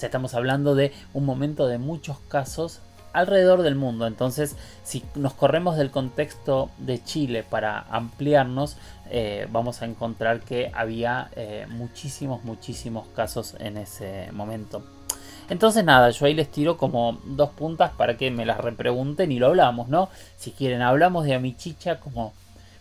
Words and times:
Estamos 0.00 0.34
hablando 0.34 0.74
de 0.74 0.92
un 1.14 1.24
momento 1.24 1.66
de 1.66 1.78
muchos 1.78 2.18
casos 2.28 2.80
alrededor 3.16 3.62
del 3.62 3.74
mundo. 3.74 4.06
Entonces, 4.06 4.56
si 4.84 5.02
nos 5.14 5.34
corremos 5.34 5.76
del 5.76 5.90
contexto 5.90 6.70
de 6.78 7.02
Chile 7.02 7.44
para 7.48 7.86
ampliarnos, 7.90 8.76
eh, 9.10 9.46
vamos 9.50 9.82
a 9.82 9.86
encontrar 9.86 10.40
que 10.40 10.70
había 10.74 11.30
eh, 11.34 11.66
muchísimos, 11.68 12.44
muchísimos 12.44 13.06
casos 13.08 13.56
en 13.58 13.78
ese 13.78 14.30
momento. 14.32 14.82
Entonces 15.48 15.84
nada, 15.84 16.10
yo 16.10 16.26
ahí 16.26 16.34
les 16.34 16.50
tiro 16.50 16.76
como 16.76 17.20
dos 17.24 17.50
puntas 17.50 17.92
para 17.92 18.16
que 18.16 18.30
me 18.30 18.44
las 18.44 18.58
repregunten 18.58 19.30
y 19.30 19.38
lo 19.38 19.46
hablamos, 19.46 19.88
¿no? 19.88 20.08
Si 20.36 20.50
quieren, 20.50 20.82
hablamos 20.82 21.24
de 21.24 21.34
Amichicha 21.34 22.00
como, 22.00 22.34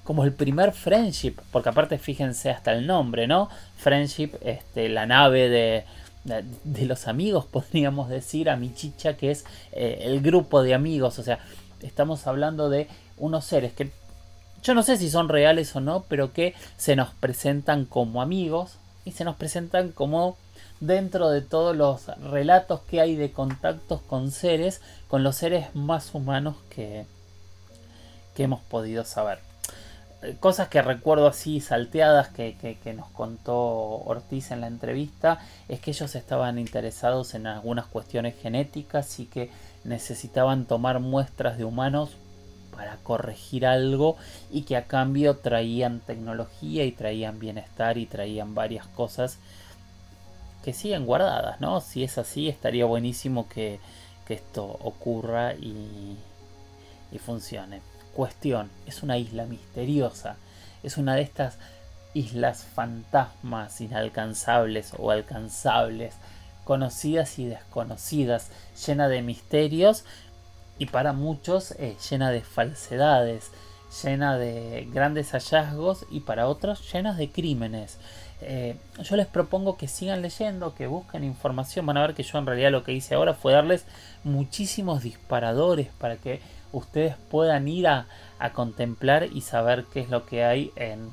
como 0.03 0.23
el 0.23 0.33
primer 0.33 0.71
friendship, 0.71 1.35
porque 1.51 1.69
aparte 1.69 1.99
fíjense 1.99 2.49
hasta 2.49 2.73
el 2.73 2.87
nombre, 2.87 3.27
¿no? 3.27 3.49
Friendship, 3.77 4.31
este, 4.41 4.89
la 4.89 5.05
nave 5.05 5.47
de, 5.47 5.85
de 6.25 6.85
los 6.85 7.07
amigos, 7.07 7.45
podríamos 7.51 8.09
decir, 8.09 8.49
a 8.49 8.57
mi 8.57 8.73
chicha, 8.73 9.15
que 9.15 9.31
es 9.31 9.45
eh, 9.71 9.99
el 10.01 10.21
grupo 10.21 10.63
de 10.63 10.73
amigos. 10.73 11.19
O 11.19 11.23
sea, 11.23 11.39
estamos 11.81 12.27
hablando 12.27 12.69
de 12.69 12.87
unos 13.17 13.45
seres 13.45 13.73
que 13.73 13.91
yo 14.63 14.73
no 14.73 14.81
sé 14.81 14.97
si 14.97 15.11
son 15.11 15.29
reales 15.29 15.75
o 15.75 15.79
no, 15.79 16.05
pero 16.09 16.33
que 16.33 16.55
se 16.75 16.95
nos 16.95 17.13
presentan 17.13 17.85
como 17.85 18.21
amigos 18.21 18.79
y 19.05 19.11
se 19.11 19.23
nos 19.23 19.35
presentan 19.35 19.91
como 19.91 20.37
dentro 20.79 21.29
de 21.29 21.41
todos 21.41 21.75
los 21.75 22.07
relatos 22.31 22.81
que 22.81 22.99
hay 22.99 23.15
de 23.15 23.31
contactos 23.31 24.01
con 24.01 24.31
seres, 24.31 24.81
con 25.07 25.23
los 25.23 25.35
seres 25.35 25.67
más 25.75 26.15
humanos 26.15 26.55
que, 26.69 27.05
que 28.33 28.43
hemos 28.43 28.61
podido 28.61 29.05
saber 29.05 29.44
cosas 30.39 30.69
que 30.69 30.81
recuerdo 30.81 31.27
así 31.27 31.59
salteadas 31.59 32.29
que, 32.29 32.93
nos 32.95 33.09
contó 33.09 33.55
Ortiz 33.55 34.51
en 34.51 34.61
la 34.61 34.67
entrevista 34.67 35.39
es 35.67 35.79
que 35.79 35.91
ellos 35.91 36.15
estaban 36.15 36.57
interesados 36.59 37.33
en 37.35 37.47
algunas 37.47 37.85
cuestiones 37.85 38.35
genéticas 38.41 39.19
y 39.19 39.25
que 39.25 39.51
necesitaban 39.83 40.65
tomar 40.65 40.99
muestras 40.99 41.57
de 41.57 41.65
humanos 41.65 42.11
para 42.75 42.97
corregir 42.97 43.65
algo 43.65 44.17
y 44.51 44.63
que 44.63 44.75
a 44.75 44.85
cambio 44.85 45.37
traían 45.37 46.01
tecnología 46.01 46.83
y 46.83 46.91
traían 46.91 47.39
bienestar 47.39 47.97
y 47.97 48.05
traían 48.05 48.55
varias 48.55 48.87
cosas 48.87 49.37
que 50.63 50.73
siguen 50.73 51.05
guardadas, 51.05 51.61
¿no? 51.61 51.79
Si 51.79 52.03
es 52.03 52.17
así, 52.17 52.49
estaría 52.49 52.85
buenísimo 52.85 53.47
que, 53.47 53.79
esto 54.27 54.65
ocurra 54.65 55.53
y, 55.53 56.17
y 57.11 57.19
funcione 57.19 57.79
cuestión, 58.15 58.71
es 58.87 59.03
una 59.03 59.17
isla 59.17 59.45
misteriosa, 59.45 60.37
es 60.81 60.97
una 60.97 61.15
de 61.15 61.21
estas 61.21 61.57
islas 62.13 62.63
fantasmas 62.63 63.81
inalcanzables 63.81 64.93
o 64.97 65.11
alcanzables, 65.11 66.15
conocidas 66.63 67.37
y 67.37 67.45
desconocidas, 67.45 68.49
llena 68.87 69.07
de 69.07 69.21
misterios 69.21 70.05
y 70.79 70.87
para 70.87 71.13
muchos 71.13 71.71
eh, 71.71 71.95
llena 72.09 72.31
de 72.31 72.41
falsedades, 72.41 73.51
llena 74.03 74.37
de 74.37 74.87
grandes 74.91 75.31
hallazgos 75.31 76.05
y 76.09 76.21
para 76.21 76.47
otros 76.47 76.91
llenas 76.91 77.17
de 77.17 77.29
crímenes. 77.29 77.97
Eh, 78.41 78.75
yo 79.01 79.15
les 79.15 79.27
propongo 79.27 79.77
que 79.77 79.87
sigan 79.87 80.21
leyendo, 80.21 80.75
que 80.75 80.87
busquen 80.87 81.23
información. 81.23 81.85
Van 81.85 81.97
a 81.97 82.01
ver 82.01 82.15
que 82.15 82.23
yo 82.23 82.37
en 82.37 82.45
realidad 82.45 82.71
lo 82.71 82.83
que 82.83 82.93
hice 82.93 83.15
ahora 83.15 83.33
fue 83.33 83.53
darles 83.53 83.85
muchísimos 84.23 85.03
disparadores 85.03 85.87
para 85.97 86.17
que 86.17 86.41
ustedes 86.75 87.15
puedan 87.29 87.67
ir 87.67 87.87
a, 87.87 88.07
contemplar 88.53 89.27
y 89.33 89.41
saber 89.41 89.85
qué 89.91 90.01
es 90.01 90.09
lo 90.09 90.25
que 90.27 90.43
hay 90.43 90.71
en, 90.75 91.09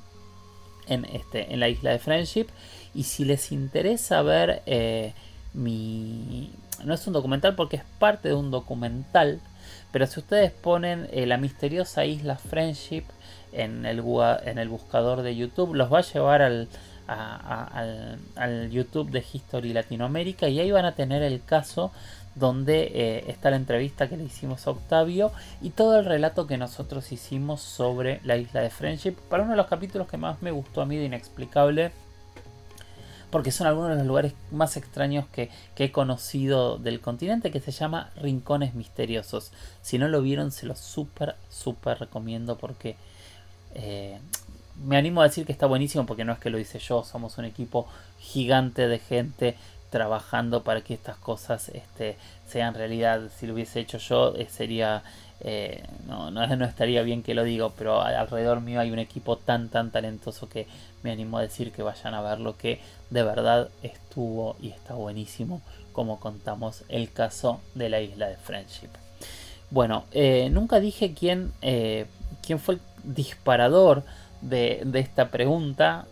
en, 0.86 1.06
este, 1.06 1.52
en 1.52 1.60
la 1.60 1.68
isla 1.68 1.90
de 1.90 1.98
Friendship. 1.98 2.46
Y 2.94 3.04
si 3.04 3.24
les 3.24 3.52
interesa 3.52 4.20
ver 4.22 4.62
eh, 4.66 5.14
mi... 5.54 6.52
No 6.84 6.92
es 6.92 7.06
un 7.06 7.14
documental 7.14 7.54
porque 7.54 7.76
es 7.76 7.84
parte 7.98 8.28
de 8.28 8.34
un 8.34 8.50
documental. 8.50 9.40
Pero 9.92 10.06
si 10.06 10.20
ustedes 10.20 10.50
ponen 10.50 11.08
eh, 11.10 11.26
la 11.26 11.38
misteriosa 11.38 12.04
isla 12.04 12.36
Friendship 12.36 13.04
en 13.52 13.86
el, 13.86 14.02
en 14.44 14.58
el 14.58 14.68
buscador 14.68 15.22
de 15.22 15.36
YouTube, 15.36 15.74
los 15.74 15.92
va 15.92 16.00
a 16.00 16.02
llevar 16.02 16.42
al, 16.42 16.68
al, 17.12 18.70
YouTube 18.70 19.10
de 19.10 19.24
History 19.32 19.72
Latinoamérica 19.72 20.48
y 20.48 20.60
ahí 20.60 20.70
van 20.70 20.84
a 20.84 20.94
tener 20.94 21.22
el 21.22 21.42
caso 21.44 21.92
donde 22.34 22.90
eh, 22.94 23.24
está 23.28 23.50
la 23.50 23.56
entrevista 23.56 24.08
que 24.08 24.16
le 24.16 24.24
hicimos 24.24 24.66
a 24.66 24.70
Octavio 24.70 25.32
y 25.60 25.70
todo 25.70 25.98
el 25.98 26.04
relato 26.04 26.46
que 26.46 26.56
nosotros 26.56 27.12
hicimos 27.12 27.60
sobre 27.60 28.20
la 28.24 28.36
isla 28.36 28.60
de 28.62 28.70
Friendship 28.70 29.14
para 29.28 29.42
uno 29.42 29.52
de 29.52 29.58
los 29.58 29.66
capítulos 29.66 30.08
que 30.08 30.16
más 30.16 30.40
me 30.40 30.50
gustó 30.50 30.80
a 30.80 30.86
mí 30.86 30.96
de 30.96 31.04
Inexplicable 31.04 31.92
porque 33.32 33.50
son 33.50 33.66
algunos 33.66 33.90
de 33.92 33.96
los 33.96 34.06
lugares 34.06 34.34
más 34.50 34.76
extraños 34.76 35.26
que, 35.32 35.50
he 35.76 35.90
conocido 35.90 36.76
del 36.76 37.00
continente, 37.00 37.50
que 37.50 37.60
se 37.60 37.72
llama 37.72 38.10
Rincones 38.16 38.74
Misteriosos. 38.74 39.52
Si 39.80 39.96
no 39.96 40.06
lo 40.06 40.20
vieron, 40.20 40.52
se 40.52 40.66
los 40.66 40.78
súper, 40.78 41.34
súper 41.48 41.98
recomiendo 41.98 42.58
porque 42.58 42.94
eh, 43.74 44.20
me 44.84 44.96
animo 44.96 45.20
a 45.20 45.24
decir 45.24 45.46
que 45.46 45.52
está 45.52 45.66
buenísimo 45.66 46.06
porque 46.06 46.24
no 46.24 46.32
es 46.32 46.38
que 46.38 46.50
lo 46.50 46.58
hice 46.58 46.78
yo, 46.78 47.04
somos 47.04 47.38
un 47.38 47.44
equipo 47.44 47.86
gigante 48.18 48.88
de 48.88 48.98
gente 48.98 49.56
trabajando 49.92 50.62
para 50.62 50.80
que 50.80 50.94
estas 50.94 51.18
cosas 51.18 51.68
este, 51.68 52.16
sean 52.48 52.74
realidad. 52.74 53.20
Si 53.38 53.46
lo 53.46 53.52
hubiese 53.52 53.78
hecho 53.78 53.98
yo, 53.98 54.34
eh, 54.34 54.48
sería. 54.50 55.02
Eh, 55.44 55.84
no, 56.06 56.30
no, 56.30 56.42
estaría 56.64 57.02
bien 57.02 57.22
que 57.22 57.34
lo 57.34 57.44
digo, 57.44 57.72
pero 57.76 58.00
alrededor 58.00 58.60
mío 58.60 58.80
hay 58.80 58.90
un 58.90 58.98
equipo 58.98 59.36
tan, 59.36 59.68
tan 59.68 59.90
talentoso 59.90 60.48
que 60.48 60.66
me 61.02 61.12
animo 61.12 61.38
a 61.38 61.42
decir 61.42 61.72
que 61.72 61.82
vayan 61.82 62.14
a 62.14 62.22
ver 62.22 62.40
lo 62.40 62.56
que 62.56 62.80
de 63.10 63.22
verdad 63.22 63.68
estuvo 63.82 64.56
y 64.62 64.68
está 64.68 64.94
buenísimo, 64.94 65.60
como 65.92 66.20
contamos 66.20 66.84
el 66.88 67.12
caso 67.12 67.60
de 67.74 67.88
la 67.88 68.00
isla 68.00 68.28
de 68.28 68.36
Friendship. 68.36 68.90
Bueno, 69.70 70.04
eh, 70.12 70.48
nunca 70.50 70.80
dije 70.80 71.12
quién, 71.12 71.52
quién 71.60 72.58
fue 72.60 72.76
el 72.76 72.80
disparador 73.02 74.04
de, 74.42 74.86
esta 74.94 75.30
pregunta, 75.30 76.06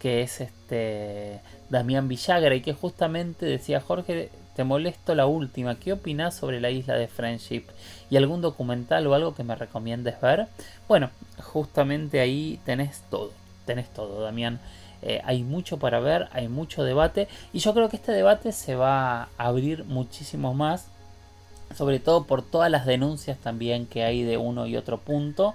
que 0.00 0.22
es 0.22 0.40
este 0.40 1.40
Damián 1.70 2.08
Villagra, 2.08 2.54
y 2.54 2.60
que 2.60 2.72
justamente 2.72 3.46
decía 3.46 3.80
Jorge, 3.80 4.30
te 4.56 4.64
molesto 4.64 5.14
la 5.14 5.26
última, 5.26 5.76
¿qué 5.76 5.92
opinas 5.92 6.34
sobre 6.34 6.60
la 6.60 6.70
isla 6.70 6.94
de 6.94 7.08
Friendship? 7.08 7.64
¿Y 8.10 8.16
algún 8.16 8.40
documental 8.40 9.06
o 9.06 9.14
algo 9.14 9.34
que 9.34 9.44
me 9.44 9.54
recomiendes 9.54 10.20
ver? 10.20 10.46
Bueno, 10.88 11.10
justamente 11.42 12.20
ahí 12.20 12.60
tenés 12.64 13.02
todo, 13.10 13.32
tenés 13.66 13.88
todo, 13.92 14.22
Damián. 14.22 14.60
Eh, 15.02 15.20
hay 15.24 15.42
mucho 15.42 15.78
para 15.78 16.00
ver, 16.00 16.28
hay 16.32 16.48
mucho 16.48 16.82
debate 16.82 17.28
y 17.52 17.58
yo 17.58 17.74
creo 17.74 17.90
que 17.90 17.96
este 17.96 18.12
debate 18.12 18.52
se 18.52 18.74
va 18.74 19.24
a 19.24 19.28
abrir 19.36 19.84
muchísimo 19.84 20.54
más, 20.54 20.86
sobre 21.76 21.98
todo 21.98 22.24
por 22.24 22.42
todas 22.42 22.70
las 22.70 22.86
denuncias 22.86 23.36
también 23.36 23.86
que 23.86 24.04
hay 24.04 24.22
de 24.22 24.38
uno 24.38 24.66
y 24.66 24.78
otro 24.78 24.96
punto 24.96 25.54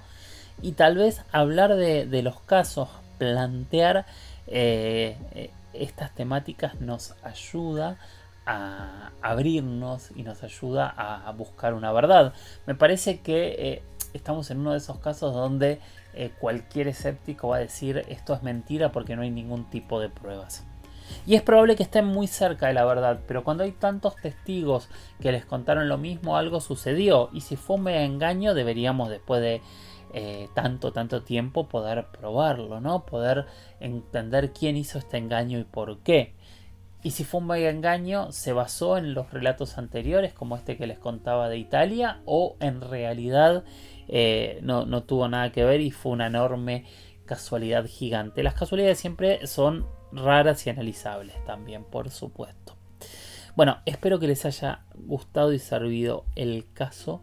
y 0.62 0.72
tal 0.72 0.96
vez 0.96 1.22
hablar 1.32 1.76
de, 1.76 2.22
los 2.22 2.40
casos, 2.40 2.88
plantear 3.18 4.06
eh, 4.46 5.16
eh, 5.32 5.50
estas 5.72 6.14
temáticas 6.14 6.80
nos 6.80 7.14
ayuda 7.22 7.98
a 8.46 9.12
abrirnos 9.22 10.10
y 10.16 10.22
nos 10.22 10.42
ayuda 10.42 10.88
a 10.88 11.30
buscar 11.32 11.74
una 11.74 11.92
verdad. 11.92 12.32
Me 12.66 12.74
parece 12.74 13.20
que 13.20 13.54
eh, 13.58 13.82
estamos 14.14 14.50
en 14.50 14.58
uno 14.60 14.72
de 14.72 14.78
esos 14.78 14.98
casos 14.98 15.34
donde 15.34 15.80
cualquier 16.40 16.88
escéptico 16.88 17.48
va 17.48 17.56
a 17.56 17.60
decir 17.60 18.04
esto 18.08 18.34
es 18.34 18.42
mentira 18.42 18.90
porque 18.90 19.14
no 19.14 19.22
hay 19.22 19.30
ningún 19.30 19.70
tipo 19.70 20.00
de 20.00 20.08
pruebas. 20.08 20.64
Y 21.26 21.34
es 21.34 21.42
probable 21.42 21.76
que 21.76 21.82
estén 21.82 22.06
muy 22.06 22.26
cerca 22.26 22.68
de 22.68 22.74
la 22.74 22.84
verdad, 22.84 23.20
pero 23.26 23.44
cuando 23.44 23.64
hay 23.64 23.72
tantos 23.72 24.16
testigos 24.16 24.88
que 25.20 25.32
les 25.32 25.44
contaron 25.44 25.88
lo 25.88 25.98
mismo, 25.98 26.36
algo 26.36 26.60
sucedió. 26.60 27.30
Y 27.32 27.42
si 27.42 27.56
fue 27.56 27.76
un 27.76 27.88
engaño, 27.88 28.54
deberíamos 28.54 29.10
después 29.10 29.40
de 29.40 29.60
eh, 30.12 30.48
tanto, 30.54 30.92
tanto 30.92 31.22
tiempo 31.22 31.68
poder 31.68 32.06
probarlo, 32.06 32.80
¿no? 32.80 33.06
Poder 33.06 33.46
entender 33.78 34.52
quién 34.52 34.76
hizo 34.76 34.98
este 34.98 35.18
engaño 35.18 35.58
y 35.58 35.64
por 35.64 36.00
qué. 36.00 36.34
Y 37.02 37.12
si 37.12 37.24
fue 37.24 37.40
un 37.40 37.46
mega 37.46 37.70
engaño, 37.70 38.30
¿se 38.32 38.52
basó 38.52 38.98
en 38.98 39.14
los 39.14 39.32
relatos 39.32 39.78
anteriores, 39.78 40.34
como 40.34 40.56
este 40.56 40.76
que 40.76 40.86
les 40.86 40.98
contaba 40.98 41.48
de 41.48 41.56
Italia, 41.56 42.20
o 42.26 42.56
en 42.60 42.80
realidad 42.82 43.64
eh, 44.08 44.58
no, 44.62 44.84
no 44.84 45.04
tuvo 45.04 45.28
nada 45.28 45.50
que 45.50 45.64
ver 45.64 45.80
y 45.80 45.90
fue 45.90 46.12
una 46.12 46.26
enorme 46.26 46.84
casualidad 47.24 47.86
gigante? 47.86 48.42
Las 48.42 48.54
casualidades 48.54 48.98
siempre 48.98 49.46
son 49.46 49.86
raras 50.12 50.66
y 50.66 50.70
analizables 50.70 51.42
también, 51.46 51.84
por 51.84 52.10
supuesto. 52.10 52.76
Bueno, 53.56 53.78
espero 53.86 54.18
que 54.18 54.26
les 54.28 54.44
haya 54.44 54.84
gustado 54.94 55.52
y 55.52 55.58
servido 55.58 56.24
el 56.36 56.66
caso 56.72 57.22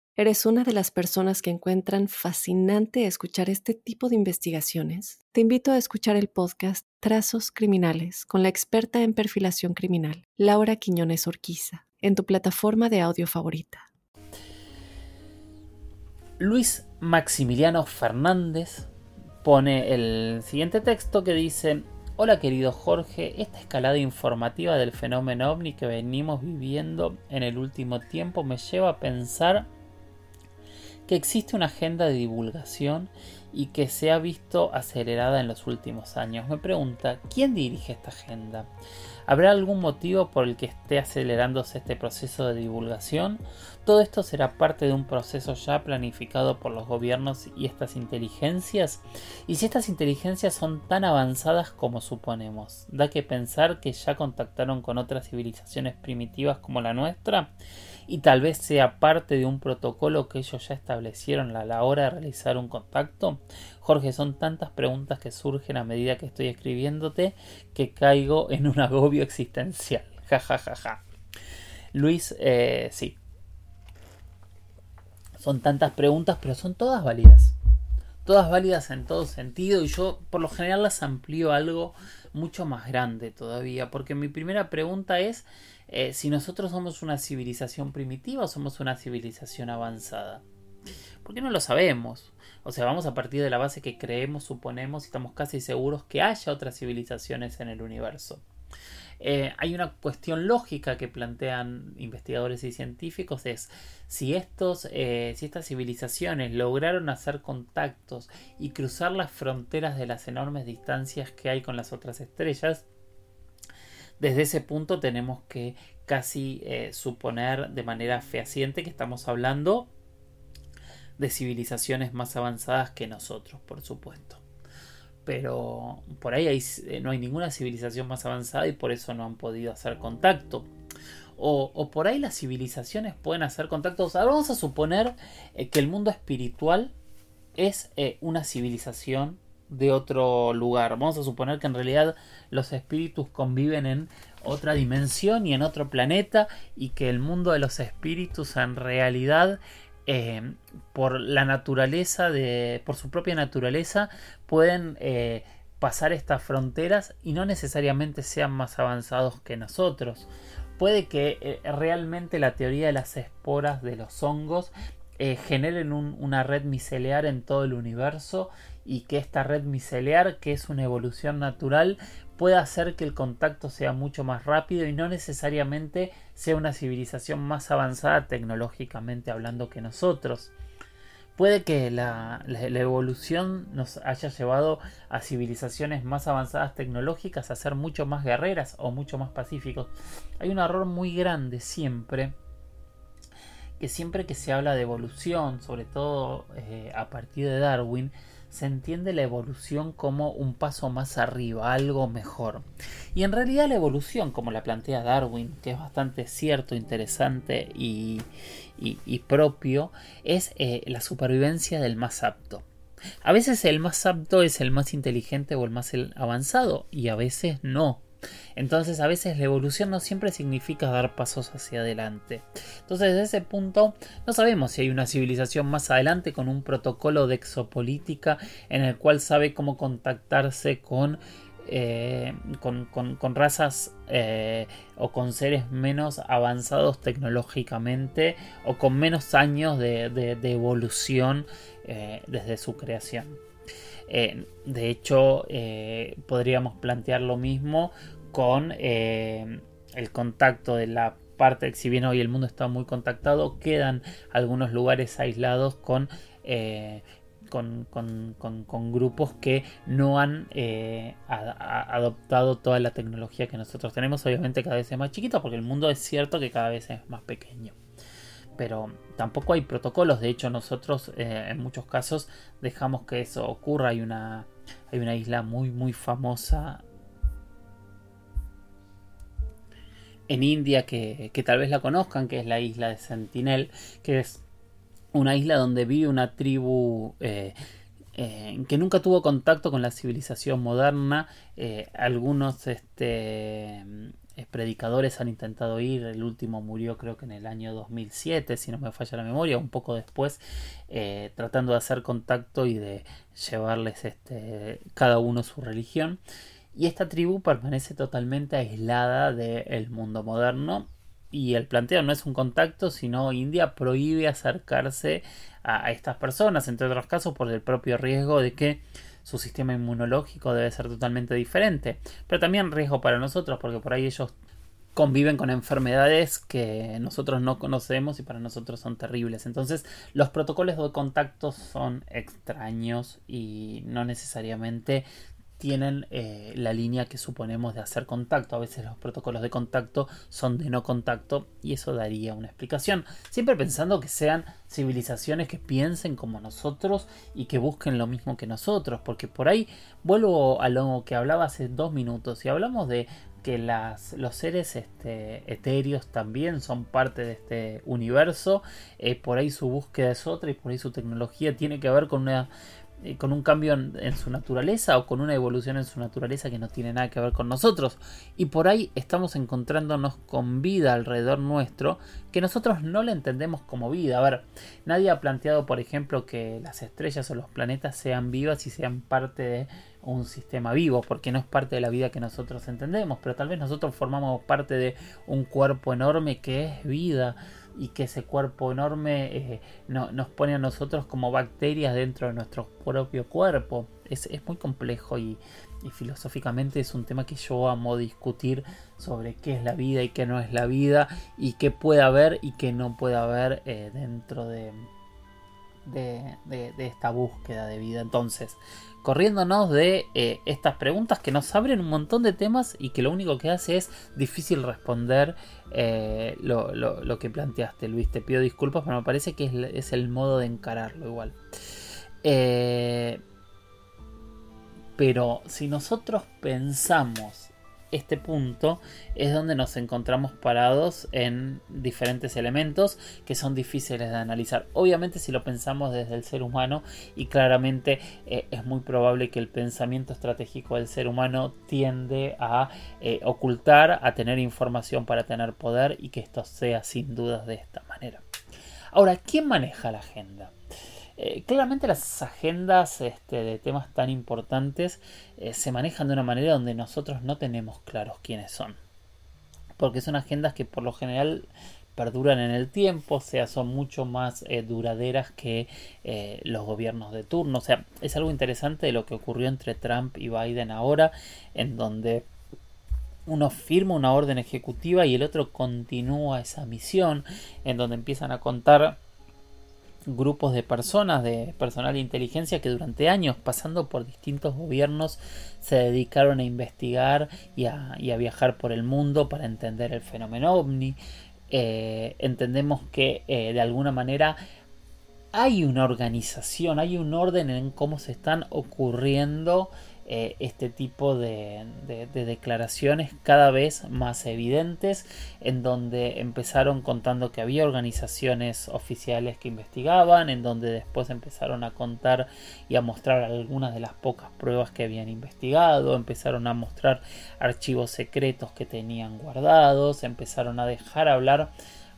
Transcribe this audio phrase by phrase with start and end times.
[0.17, 5.25] ¿Eres una de las personas que encuentran fascinante escuchar este tipo de investigaciones?
[5.31, 10.75] Te invito a escuchar el podcast Trazos Criminales con la experta en perfilación criminal, Laura
[10.75, 13.93] Quiñones Orquiza, en tu plataforma de audio favorita.
[16.39, 18.89] Luis Maximiliano Fernández
[19.45, 21.83] pone el siguiente texto que dice,
[22.17, 28.01] Hola querido Jorge, esta escalada informativa del fenómeno ovni que venimos viviendo en el último
[28.01, 29.67] tiempo me lleva a pensar
[31.07, 33.09] que existe una agenda de divulgación
[33.53, 36.47] y que se ha visto acelerada en los últimos años.
[36.47, 38.65] Me pregunta, ¿quién dirige esta agenda?
[39.25, 43.39] ¿Habrá algún motivo por el que esté acelerándose este proceso de divulgación?
[43.85, 49.01] Todo esto será parte de un proceso ya planificado por los gobiernos y estas inteligencias.
[49.47, 54.81] Y si estas inteligencias son tan avanzadas como suponemos, da que pensar que ya contactaron
[54.81, 57.51] con otras civilizaciones primitivas como la nuestra
[58.11, 62.03] y tal vez sea parte de un protocolo que ellos ya establecieron a la hora
[62.03, 63.39] de realizar un contacto?
[63.79, 67.35] Jorge, son tantas preguntas que surgen a medida que estoy escribiéndote
[67.73, 70.03] que caigo en un agobio existencial.
[70.31, 71.03] Ja, ja, ja, ja.
[71.93, 73.17] Luis, eh, sí.
[75.37, 77.55] Son tantas preguntas, pero son todas válidas.
[78.25, 81.93] Todas válidas en todo sentido y yo por lo general las amplío algo
[82.33, 85.45] mucho más grande todavía, porque mi primera pregunta es
[85.91, 90.41] eh, si nosotros somos una civilización primitiva o somos una civilización avanzada.
[91.23, 92.33] Porque no lo sabemos.
[92.63, 96.03] O sea, vamos a partir de la base que creemos, suponemos y estamos casi seguros
[96.05, 98.41] que haya otras civilizaciones en el universo.
[99.19, 103.69] Eh, hay una cuestión lógica que plantean investigadores y científicos es
[104.07, 110.27] si estos eh, si estas civilizaciones lograron hacer contactos y cruzar las fronteras de las
[110.27, 112.87] enormes distancias que hay con las otras estrellas
[114.21, 119.89] desde ese punto tenemos que casi eh, suponer de manera fehaciente que estamos hablando
[121.17, 124.37] de civilizaciones más avanzadas que nosotros, por supuesto
[125.23, 129.35] pero por ahí eh, no hay ninguna civilización más avanzada y por eso no han
[129.35, 130.65] podido hacer contacto.
[131.37, 134.15] O, por ahí las civilizaciones pueden hacer contactos.
[134.15, 135.13] Ahora vamos a suponer
[135.53, 136.91] eh, que el mundo espiritual
[137.55, 139.37] es una civilización
[139.71, 140.91] de otro lugar.
[140.91, 142.15] Vamos a suponer que en realidad
[142.51, 144.09] los espíritus conviven en
[144.43, 149.59] otra dimensión y en otro planeta y que el mundo de los espíritus en realidad
[150.07, 150.53] eh,
[150.93, 152.81] por la naturaleza de.
[152.85, 154.09] por su propia naturaleza,
[154.45, 155.45] pueden eh,
[155.79, 160.27] pasar estas fronteras y no necesariamente sean más avanzados que nosotros.
[160.79, 164.71] Puede que eh, realmente la teoría de las esporas de los hongos
[165.47, 168.49] generen una red miceliar en todo el universo
[168.85, 171.97] y que esta red miceliar, que es una evolución natural,
[172.37, 177.39] puede hacer que el contacto sea mucho más rápido y no necesariamente sea una civilización
[177.39, 180.51] más avanzada tecnológicamente hablando que nosotros.
[181.37, 188.05] Puede que la, evolución nos haya llevado a civilizaciones más avanzadas tecnológicas a ser mucho
[188.05, 189.87] más guerreras o mucho más pacíficos.
[190.39, 192.33] Hay un error muy grande siempre,
[193.79, 198.11] que siempre que se habla de evolución, sobre todo eh, a partir de Darwin,
[198.51, 202.61] se entiende la evolución como un paso más arriba, algo mejor.
[203.15, 208.21] Y en realidad la evolución, como la plantea Darwin, que es bastante cierto, interesante y,
[209.27, 209.91] propio,
[210.23, 212.61] es eh, la supervivencia del más apto.
[213.23, 217.15] A veces el más apto es el más inteligente o el más avanzado y a
[217.15, 218.01] veces no.
[218.55, 222.41] Entonces a veces la evolución no siempre significa dar pasos hacia adelante.
[222.81, 223.95] Entonces desde ese punto
[224.27, 228.37] no sabemos si hay una civilización más adelante con un protocolo de exopolítica
[228.69, 231.19] en el cual sabe cómo contactarse con
[231.67, 240.37] eh, con, razas eh, o con seres menos avanzados tecnológicamente o con menos años de,
[240.43, 241.45] evolución
[241.85, 243.50] eh, desde su creación.
[244.65, 245.45] De hecho,
[246.27, 247.91] podríamos plantear lo mismo
[248.31, 249.59] con eh,
[249.93, 254.71] el contacto de la parte, si bien hoy el mundo está muy contactado, quedan algunos
[254.71, 256.07] lugares aislados con,
[256.43, 257.03] eh,
[257.49, 257.87] con,
[258.91, 264.25] grupos que no han eh, adoptado toda la tecnología que nosotros tenemos.
[264.25, 267.09] Obviamente cada vez es más chiquito porque el mundo es cierto que cada vez es
[267.09, 267.73] más pequeño.
[268.55, 268.91] Pero
[269.21, 272.27] tampoco hay protocolos, de hecho nosotros en muchos casos
[272.59, 273.89] dejamos que eso ocurra.
[273.89, 274.47] Hay una,
[274.91, 276.83] hay una isla muy muy famosa
[280.31, 283.69] en India que, tal vez la conozcan, que es la isla de Sentinel,
[284.01, 284.41] que es
[285.11, 287.53] una isla donde vive una tribu eh,
[288.13, 291.27] eh, que nunca tuvo contacto con la civilización moderna.
[291.57, 293.83] Eh, algunos este,
[294.49, 298.77] predicadores han intentado ir, el último murió creo que en el año 2007, si no
[298.77, 300.39] me falla la memoria, un poco después,
[301.35, 303.03] tratando de hacer contacto y de
[303.49, 306.19] llevarles este, cada uno su religión.
[306.75, 310.87] Y esta tribu permanece totalmente aislada del mundo moderno.
[311.29, 315.23] Y el planteo no es un contacto, sino India prohíbe acercarse
[315.63, 318.81] a, estas personas, entre otros casos por el propio riesgo de que
[319.23, 324.05] su sistema inmunológico debe ser totalmente diferente, pero también riesgo para nosotros porque por ahí
[324.05, 324.33] ellos
[324.93, 329.45] conviven con enfermedades que nosotros no conocemos y para nosotros son terribles.
[329.45, 335.05] Entonces los protocolos de contacto son extraños y no necesariamente
[335.61, 338.55] tienen eh, la línea que suponemos de hacer contacto.
[338.55, 343.05] A veces los protocolos de contacto son de no contacto y eso daría una explicación.
[343.29, 348.47] Siempre pensando que sean civilizaciones que piensen como nosotros y que busquen lo mismo que
[348.47, 349.01] nosotros.
[349.05, 349.67] Porque por ahí
[350.01, 353.07] vuelvo a lo que hablaba hace dos minutos y hablamos de
[353.43, 358.63] que las, los seres este, etéreos también son parte de este universo.
[358.97, 362.07] Eh, por ahí su búsqueda es otra y por ahí su tecnología tiene que ver
[362.07, 362.49] con una
[363.03, 366.59] eh, con un cambio en, su naturaleza o con una evolución en su naturaleza que
[366.59, 367.97] no tiene nada que ver con nosotros.
[368.37, 371.97] Y por ahí estamos encontrándonos con vida alrededor nuestro
[372.31, 374.19] que nosotros no la entendemos como vida.
[374.19, 374.43] A ver,
[374.85, 379.01] nadie ha planteado, por ejemplo, que las estrellas o los planetas sean vivas y sean
[379.01, 379.67] parte de
[380.03, 383.49] un sistema vivo, porque no es parte de la vida que nosotros entendemos, pero tal
[383.49, 384.95] vez nosotros formamos parte de
[385.27, 387.35] un cuerpo enorme que es vida
[387.81, 392.67] y que ese cuerpo enorme eh, nos pone a nosotros como bacterias dentro de nuestro
[392.85, 393.87] propio cuerpo.
[394.07, 395.39] Es, muy complejo y,
[395.91, 398.63] filosóficamente es un tema que yo amo discutir
[398.97, 401.07] sobre qué es la vida y qué no es la vida
[401.39, 404.73] y qué puede haber y qué no puede haber eh, dentro de,
[405.87, 408.01] de, de, esta búsqueda de vida.
[408.01, 408.57] Entonces,
[409.01, 413.11] corriéndonos de eh, estas preguntas que nos abren un montón de temas y que lo
[413.11, 415.35] único que hace es difícil responder
[415.71, 418.09] eh, lo, que planteaste, Luis.
[418.11, 421.33] Te pido disculpas, pero me parece que es, el modo de encararlo igual.
[422.23, 423.19] Eh,
[424.95, 427.50] pero si nosotros pensamos
[427.91, 428.79] este punto
[429.15, 434.67] es donde nos encontramos parados en diferentes elementos que son difíciles de analizar.
[434.73, 436.83] Obviamente si lo pensamos desde el ser humano
[437.15, 442.69] y claramente eh, es muy probable que el pensamiento estratégico del ser humano tiende a
[443.01, 447.55] eh, ocultar, a tener información para tener poder y que esto sea sin dudas de
[447.55, 448.21] esta manera.
[448.91, 450.51] Ahora, ¿quién maneja la agenda?
[451.17, 455.01] Eh, claramente las agendas este, de temas tan importantes
[455.37, 458.75] eh, se manejan de una manera donde nosotros no tenemos claros quiénes son.
[459.77, 461.47] Porque son agendas que por lo general
[461.95, 465.67] perduran en el tiempo, o sea, son mucho más eh, duraderas que
[466.43, 467.57] los gobiernos de turno.
[467.57, 471.11] O sea, es algo interesante de lo que ocurrió entre Trump y Biden ahora,
[471.53, 472.25] en donde
[473.25, 477.23] uno firma una orden ejecutiva y el otro continúa esa misión,
[477.63, 478.97] en donde empiezan a contar
[480.05, 485.19] grupos de personas, de personal de inteligencia que durante años, pasando por distintos gobiernos,
[485.59, 490.95] se dedicaron a investigar y a, viajar por el mundo para entender el fenómeno ovni.
[491.49, 494.37] Eh, entendemos que eh, de alguna manera
[495.33, 499.69] hay una organización, hay un orden en cómo se están ocurriendo
[500.05, 501.65] eh, este tipo de,
[502.13, 505.05] declaraciones cada vez más evidentes
[505.39, 511.71] en donde empezaron contando que había organizaciones oficiales que investigaban en donde después empezaron a
[511.71, 512.27] contar
[512.67, 517.01] y a mostrar algunas de las pocas pruebas que habían investigado empezaron a mostrar
[517.39, 521.51] archivos secretos que tenían guardados empezaron a dejar hablar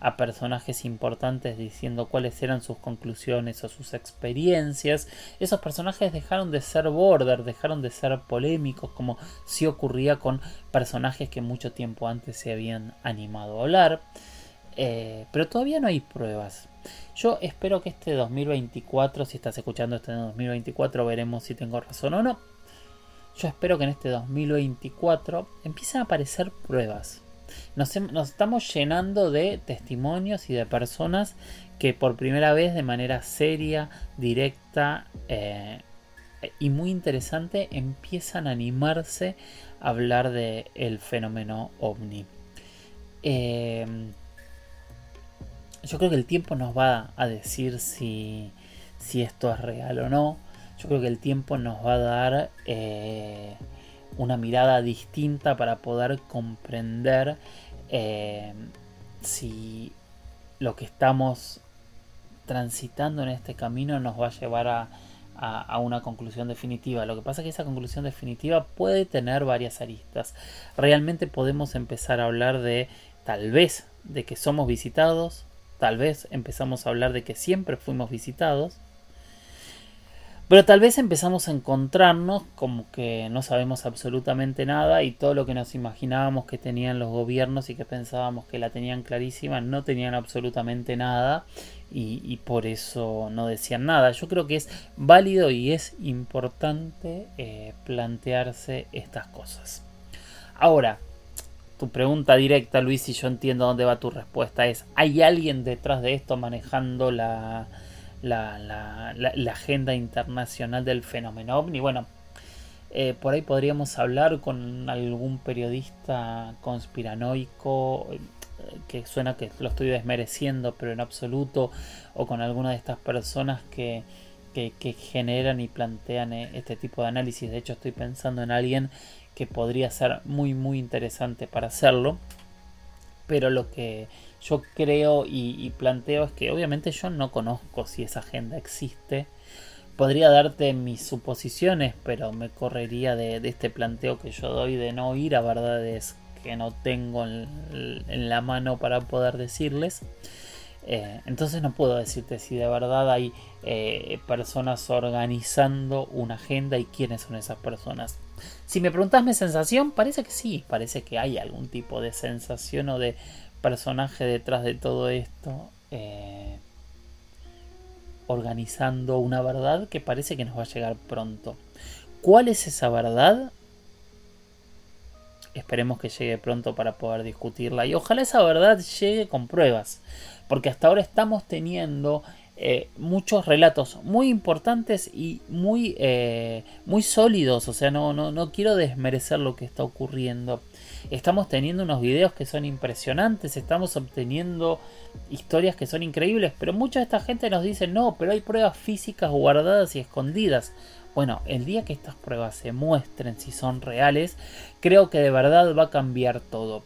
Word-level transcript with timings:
a 0.03 0.17
personajes 0.17 0.83
importantes 0.83 1.57
diciendo 1.57 2.07
cuáles 2.07 2.43
eran 2.43 2.61
sus 2.61 2.77
conclusiones 2.77 3.63
o 3.63 3.69
sus 3.69 3.93
experiencias. 3.93 5.07
Esos 5.39 5.61
personajes 5.61 6.11
dejaron 6.11 6.51
de 6.51 6.59
ser 6.59 6.89
border, 6.89 7.45
dejaron 7.45 7.81
de 7.81 7.89
ser 7.89 8.19
polémicos, 8.27 8.91
como 8.91 9.17
si 9.45 9.65
ocurría 9.65 10.17
con 10.17 10.41
personajes 10.71 11.29
que 11.29 11.41
mucho 11.41 11.71
tiempo 11.71 12.09
antes 12.09 12.37
se 12.37 12.51
habían 12.51 12.95
animado 13.01 13.59
a 13.59 13.63
hablar. 13.63 14.01
Eh, 14.75 15.25
pero 15.31 15.47
todavía 15.47 15.79
no 15.79 15.87
hay 15.87 16.01
pruebas. 16.01 16.67
Yo 17.15 17.37
espero 17.41 17.81
que 17.81 17.89
este 17.89 18.11
2024, 18.13 19.23
si 19.23 19.37
estás 19.37 19.57
escuchando 19.57 19.95
este 19.95 20.11
2024, 20.11 21.05
veremos 21.05 21.43
si 21.43 21.55
tengo 21.55 21.79
razón 21.79 22.13
o 22.15 22.23
no. 22.23 22.39
Yo 23.37 23.47
espero 23.47 23.77
que 23.77 23.85
en 23.85 23.91
este 23.91 24.09
2024 24.09 25.47
empiecen 25.63 26.01
a 26.01 26.03
aparecer 26.03 26.51
pruebas 26.67 27.22
nos, 27.75 27.95
estamos 27.95 28.73
llenando 28.73 29.31
de 29.31 29.59
testimonios 29.63 30.49
y 30.49 30.53
de 30.53 30.65
personas 30.65 31.35
que 31.79 31.93
por 31.93 32.15
primera 32.15 32.53
vez 32.53 32.73
de 32.73 32.83
manera 32.83 33.21
seria, 33.21 33.89
directa 34.17 35.07
eh, 35.27 35.81
y 36.59 36.69
muy 36.69 36.91
interesante 36.91 37.67
empiezan 37.71 38.47
a 38.47 38.51
animarse 38.51 39.35
a 39.81 39.89
hablar 39.89 40.31
del 40.31 40.65
el 40.75 40.99
fenómeno 40.99 41.71
ovni. 41.79 42.25
Eh, 43.23 43.85
yo 45.83 45.97
creo 45.97 46.09
que 46.09 46.15
el 46.15 46.25
tiempo 46.25 46.55
nos 46.55 46.77
va 46.77 47.11
a 47.17 47.27
decir 47.27 47.79
si, 47.79 48.51
si 48.99 49.21
esto 49.21 49.51
es 49.51 49.59
real 49.59 49.99
o 49.99 50.09
no. 50.09 50.37
Yo 50.79 50.87
creo 50.87 51.01
que 51.01 51.07
el 51.07 51.19
tiempo 51.19 51.57
nos 51.57 51.85
va 51.85 51.93
a 51.93 51.97
dar 51.97 52.49
eh, 52.65 53.55
una 54.17 54.37
mirada 54.37 54.81
distinta 54.81 55.57
para 55.57 55.77
poder 55.77 56.19
comprender 56.27 57.37
eh, 57.89 58.53
si 59.21 59.91
lo 60.59 60.75
que 60.75 60.85
estamos 60.85 61.59
transitando 62.45 63.23
en 63.23 63.29
este 63.29 63.53
camino 63.53 63.99
nos 63.99 64.19
va 64.19 64.27
a 64.27 64.31
llevar 64.31 64.67
a, 64.67 64.89
una 65.79 66.01
conclusión 66.01 66.47
definitiva. 66.47 67.05
Lo 67.05 67.15
que 67.15 67.21
pasa 67.21 67.41
es 67.41 67.43
que 67.43 67.49
esa 67.49 67.65
conclusión 67.65 68.05
definitiva 68.05 68.65
puede 68.65 69.05
tener 69.05 69.43
varias 69.43 69.81
aristas. 69.81 70.35
Realmente 70.77 71.27
podemos 71.27 71.75
empezar 71.75 72.21
a 72.21 72.25
hablar 72.25 72.61
de 72.61 72.87
tal 73.25 73.51
vez 73.51 73.85
de 74.03 74.23
que 74.23 74.35
somos 74.35 74.67
visitados, 74.67 75.45
tal 75.79 75.97
vez 75.97 76.27
empezamos 76.31 76.85
a 76.85 76.91
hablar 76.91 77.11
de 77.11 77.23
que 77.23 77.35
siempre 77.35 77.75
fuimos 77.75 78.09
visitados, 78.09 78.77
pero 80.47 80.65
tal 80.65 80.79
vez 80.79 80.97
empezamos 80.97 81.47
a 81.47 81.51
encontrarnos 81.51 82.43
como 82.55 82.89
que 82.91 83.29
no 83.31 83.41
sabemos 83.41 83.85
absolutamente 83.85 84.65
nada 84.65 85.01
y 85.03 85.11
todo 85.11 85.33
lo 85.33 85.45
que 85.45 85.53
nos 85.53 85.73
imaginábamos 85.73 86.45
que 86.45 86.57
tenían 86.57 86.99
los 86.99 87.09
gobiernos 87.09 87.69
y 87.69 87.75
que 87.75 87.85
pensábamos 87.85 88.45
que 88.45 88.59
la 88.59 88.69
tenían 88.69 89.03
clarísima 89.03 89.61
no 89.61 89.83
tenían 89.83 90.13
absolutamente 90.13 90.97
nada 90.97 91.45
y, 91.95 92.37
por 92.43 92.65
eso 92.65 93.29
no 93.31 93.45
decían 93.45 93.85
nada. 93.85 94.11
Yo 94.11 94.27
creo 94.27 94.47
que 94.47 94.55
es 94.55 94.67
válido 94.97 95.51
y 95.51 95.73
es 95.73 95.95
importante 96.01 97.27
eh, 97.37 97.73
plantearse 97.85 98.87
estas 98.93 99.27
cosas. 99.27 99.83
Ahora, 100.55 100.97
tu 101.77 101.89
pregunta 101.89 102.35
directa, 102.35 102.81
Luis, 102.81 103.07
y 103.09 103.13
yo 103.13 103.27
entiendo 103.27 103.65
dónde 103.65 103.85
va 103.85 103.99
tu 103.99 104.09
respuesta, 104.09 104.65
es, 104.65 104.85
¿hay 104.95 105.21
alguien 105.21 105.63
detrás 105.63 106.01
de 106.01 106.15
esto 106.15 106.35
manejando 106.35 107.11
la 107.11 107.67
la, 108.23 109.13
la, 109.15 109.51
agenda 109.51 109.93
internacional 109.93 110.85
del 110.85 111.03
fenómeno 111.03 111.59
ovni. 111.59 111.79
Bueno, 111.79 112.07
eh, 112.89 113.13
por 113.19 113.33
ahí 113.33 113.41
podríamos 113.41 113.99
hablar 113.99 114.39
con 114.39 114.89
algún 114.89 115.39
periodista 115.39 116.55
conspiranoico 116.61 118.07
eh, 118.11 118.19
que 118.87 119.05
suena 119.05 119.35
que 119.35 119.51
lo 119.59 119.69
estoy 119.69 119.87
desmereciendo, 119.87 120.73
pero 120.75 120.93
en 120.93 121.01
absoluto, 121.01 121.71
o 122.15 122.25
con 122.25 122.41
alguna 122.41 122.69
de 122.69 122.77
estas 122.77 122.97
personas 122.97 123.61
que, 123.71 124.03
que, 124.53 124.93
generan 124.93 125.59
y 125.59 125.67
plantean 125.67 126.31
eh, 126.31 126.49
este 126.53 126.77
tipo 126.77 127.01
de 127.01 127.09
análisis. 127.09 127.51
De 127.51 127.57
hecho, 127.57 127.73
estoy 127.73 127.91
pensando 127.91 128.41
en 128.41 128.51
alguien 128.51 128.89
que 129.35 129.47
podría 129.47 129.91
ser 129.91 130.21
muy, 130.23 130.53
muy 130.53 130.79
interesante 130.79 131.45
para 131.45 131.67
hacerlo. 131.67 132.17
Pero 133.27 133.49
lo 133.49 133.71
que 133.71 134.07
yo 134.43 134.61
creo 134.75 135.25
y, 135.25 135.69
planteo 135.77 136.25
es 136.25 136.31
que 136.31 136.51
obviamente 136.51 136.91
yo 136.91 137.09
no 137.09 137.31
conozco 137.31 137.85
si 137.85 138.03
esa 138.03 138.19
agenda 138.19 138.57
existe. 138.57 139.27
Podría 139.95 140.29
darte 140.29 140.73
mis 140.73 141.05
suposiciones, 141.05 141.93
pero 142.03 142.33
me 142.33 142.49
correría 142.49 143.15
de, 143.15 143.37
este 143.37 143.69
planteo 143.69 144.19
que 144.19 144.31
yo 144.31 144.49
doy 144.49 144.75
de 144.75 144.91
no 144.91 145.15
ir 145.15 145.35
a 145.35 145.41
verdades 145.41 146.15
que 146.41 146.57
no 146.57 146.71
tengo 146.71 147.25
en, 147.25 148.29
la 148.29 148.41
mano 148.41 148.77
para 148.77 149.01
poder 149.01 149.37
decirles. 149.37 150.01
Eh, 150.85 151.21
entonces 151.25 151.61
no 151.61 151.71
puedo 151.71 151.95
decirte 151.95 152.39
si 152.39 152.57
de 152.57 152.67
verdad 152.67 153.09
hay 153.09 153.31
eh, 153.63 154.19
personas 154.27 154.89
organizando 154.89 156.07
una 156.07 156.33
agenda 156.33 156.77
y 156.77 156.83
quiénes 156.83 157.21
son 157.21 157.37
esas 157.37 157.57
personas. 157.59 158.19
Si 158.65 158.81
me 158.81 158.91
preguntas 158.91 159.23
mi 159.23 159.33
sensación, 159.33 159.91
parece 159.91 160.23
que 160.23 160.31
sí, 160.31 160.65
parece 160.67 161.03
que 161.03 161.19
hay 161.19 161.37
algún 161.37 161.69
tipo 161.69 162.01
de 162.01 162.11
sensación 162.11 162.89
o 162.89 162.99
de 162.99 163.15
personaje 163.63 164.25
detrás 164.25 164.63
de 164.63 164.75
todo 164.75 165.09
esto 165.09 165.71
eh, 165.89 166.59
organizando 168.27 169.17
una 169.17 169.41
verdad 169.41 169.87
que 169.87 170.01
parece 170.01 170.37
que 170.37 170.45
nos 170.45 170.57
va 170.57 170.63
a 170.63 170.67
llegar 170.67 170.95
pronto. 170.95 171.55
¿Cuál 172.21 172.49
es 172.49 172.67
esa 172.67 172.89
verdad? 172.89 173.51
Esperemos 175.53 175.99
que 175.99 176.09
llegue 176.09 176.37
pronto 176.37 176.75
para 176.75 176.97
poder 176.97 177.23
discutirla. 177.23 177.85
Y 177.85 177.95
ojalá 177.95 178.21
esa 178.21 178.43
verdad 178.43 178.79
llegue 178.79 179.27
con 179.27 179.47
pruebas. 179.47 180.01
Porque 180.47 180.69
hasta 180.69 180.87
ahora 180.87 181.01
estamos 181.01 181.47
teniendo 181.47 182.23
eh, 182.65 182.87
muchos 182.97 183.45
relatos 183.45 183.99
muy 184.03 184.29
importantes 184.29 185.09
y 185.13 185.41
muy, 185.49 185.97
eh, 185.99 186.63
muy 186.85 187.03
sólidos. 187.03 187.67
O 187.67 187.73
sea, 187.73 187.91
no, 187.91 188.13
no, 188.13 188.31
no 188.31 188.53
quiero 188.53 188.77
desmerecer 188.77 189.41
lo 189.41 189.57
que 189.57 189.65
está 189.65 189.83
ocurriendo. 189.83 190.61
Estamos 191.11 191.49
teniendo 191.49 191.83
unos 191.83 191.99
videos 191.99 192.31
que 192.31 192.45
son 192.45 192.63
impresionantes. 192.63 193.57
Estamos 193.57 193.97
obteniendo 193.97 194.79
historias 195.29 195.75
que 195.75 195.87
son 195.87 196.03
increíbles. 196.03 196.53
Pero 196.57 196.71
mucha 196.71 196.99
de 196.99 197.03
esta 197.03 197.19
gente 197.19 197.49
nos 197.49 197.63
dice, 197.63 197.87
no, 197.87 198.15
pero 198.17 198.31
hay 198.31 198.39
pruebas 198.39 198.77
físicas 198.77 199.29
guardadas 199.29 199.93
y 199.97 199.99
escondidas. 199.99 200.71
Bueno, 201.15 201.41
el 201.45 201.65
día 201.65 201.83
que 201.83 201.91
estas 201.91 202.15
pruebas 202.15 202.55
se 202.55 202.71
muestren 202.71 203.37
si 203.37 203.51
son 203.51 203.81
reales, 203.81 204.37
creo 204.79 205.09
que 205.09 205.19
de 205.19 205.31
verdad 205.31 205.75
va 205.75 205.83
a 205.83 205.89
cambiar 205.89 206.39
todo. 206.39 206.81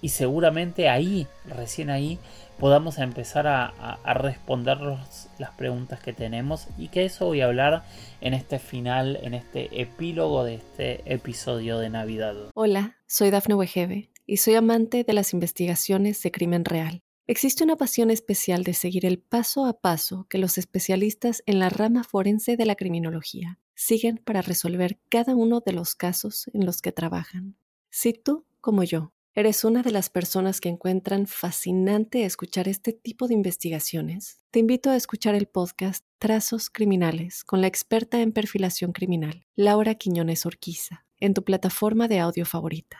Y 0.00 0.08
seguramente 0.08 0.88
ahí, 0.88 1.26
recién 1.44 1.90
ahí, 1.90 2.18
podamos 2.60 2.98
empezar 2.98 3.46
a, 3.46 3.98
respondernos 4.14 5.28
las 5.38 5.50
preguntas 5.52 5.98
que 6.00 6.12
tenemos 6.12 6.68
y 6.76 6.88
que 6.88 7.06
eso 7.06 7.26
voy 7.26 7.40
a 7.40 7.46
hablar 7.46 7.84
en 8.20 8.34
este 8.34 8.58
final, 8.58 9.18
en 9.22 9.32
este 9.32 9.80
epílogo 9.80 10.44
de 10.44 10.56
este 10.56 11.02
episodio 11.12 11.78
de 11.78 11.88
Navidad. 11.88 12.36
Hola, 12.54 12.98
soy 13.06 13.30
Dafne 13.30 13.54
Wegebe 13.54 14.10
y 14.26 14.36
soy 14.36 14.56
amante 14.56 15.04
de 15.04 15.12
las 15.14 15.32
investigaciones 15.32 16.22
de 16.22 16.30
crimen 16.30 16.66
real. 16.66 17.02
Existe 17.26 17.64
una 17.64 17.76
pasión 17.76 18.10
especial 18.10 18.62
de 18.62 18.74
seguir 18.74 19.06
el 19.06 19.18
paso 19.18 19.64
a 19.64 19.80
paso 19.80 20.26
que 20.28 20.38
los 20.38 20.58
especialistas 20.58 21.42
en 21.46 21.60
la 21.60 21.70
rama 21.70 22.04
forense 22.04 22.58
de 22.58 22.66
la 22.66 22.74
criminología 22.74 23.58
siguen 23.74 24.18
para 24.18 24.42
resolver 24.42 24.98
cada 25.08 25.34
uno 25.34 25.60
de 25.64 25.72
los 25.72 25.94
casos 25.94 26.50
en 26.52 26.66
los 26.66 26.82
que 26.82 26.92
trabajan. 26.92 27.56
Si 27.88 28.12
tú, 28.12 28.44
como 28.60 28.84
yo, 28.84 29.12
eres 29.34 29.64
una 29.64 29.82
de 29.82 29.92
las 29.92 30.10
personas 30.10 30.60
que 30.60 30.68
encuentran 30.68 31.26
fascinante 31.26 32.24
escuchar 32.24 32.66
este 32.68 32.92
tipo 32.92 33.28
de 33.28 33.34
investigaciones, 33.34 34.38
te 34.50 34.58
invito 34.58 34.90
a 34.90 34.96
escuchar 34.96 35.34
el 35.34 35.46
podcast 35.46 36.04
Trazos 36.18 36.68
Criminales 36.68 37.44
con 37.44 37.60
la 37.60 37.68
experta 37.68 38.20
en 38.20 38.32
perfilación 38.32 38.92
criminal, 38.92 39.46
Laura 39.54 39.94
Quiñones 39.94 40.46
Orquiza, 40.46 41.04
en 41.18 41.34
tu 41.34 41.44
plataforma 41.44 42.08
de 42.08 42.18
audio 42.18 42.44
favorita. 42.44 42.98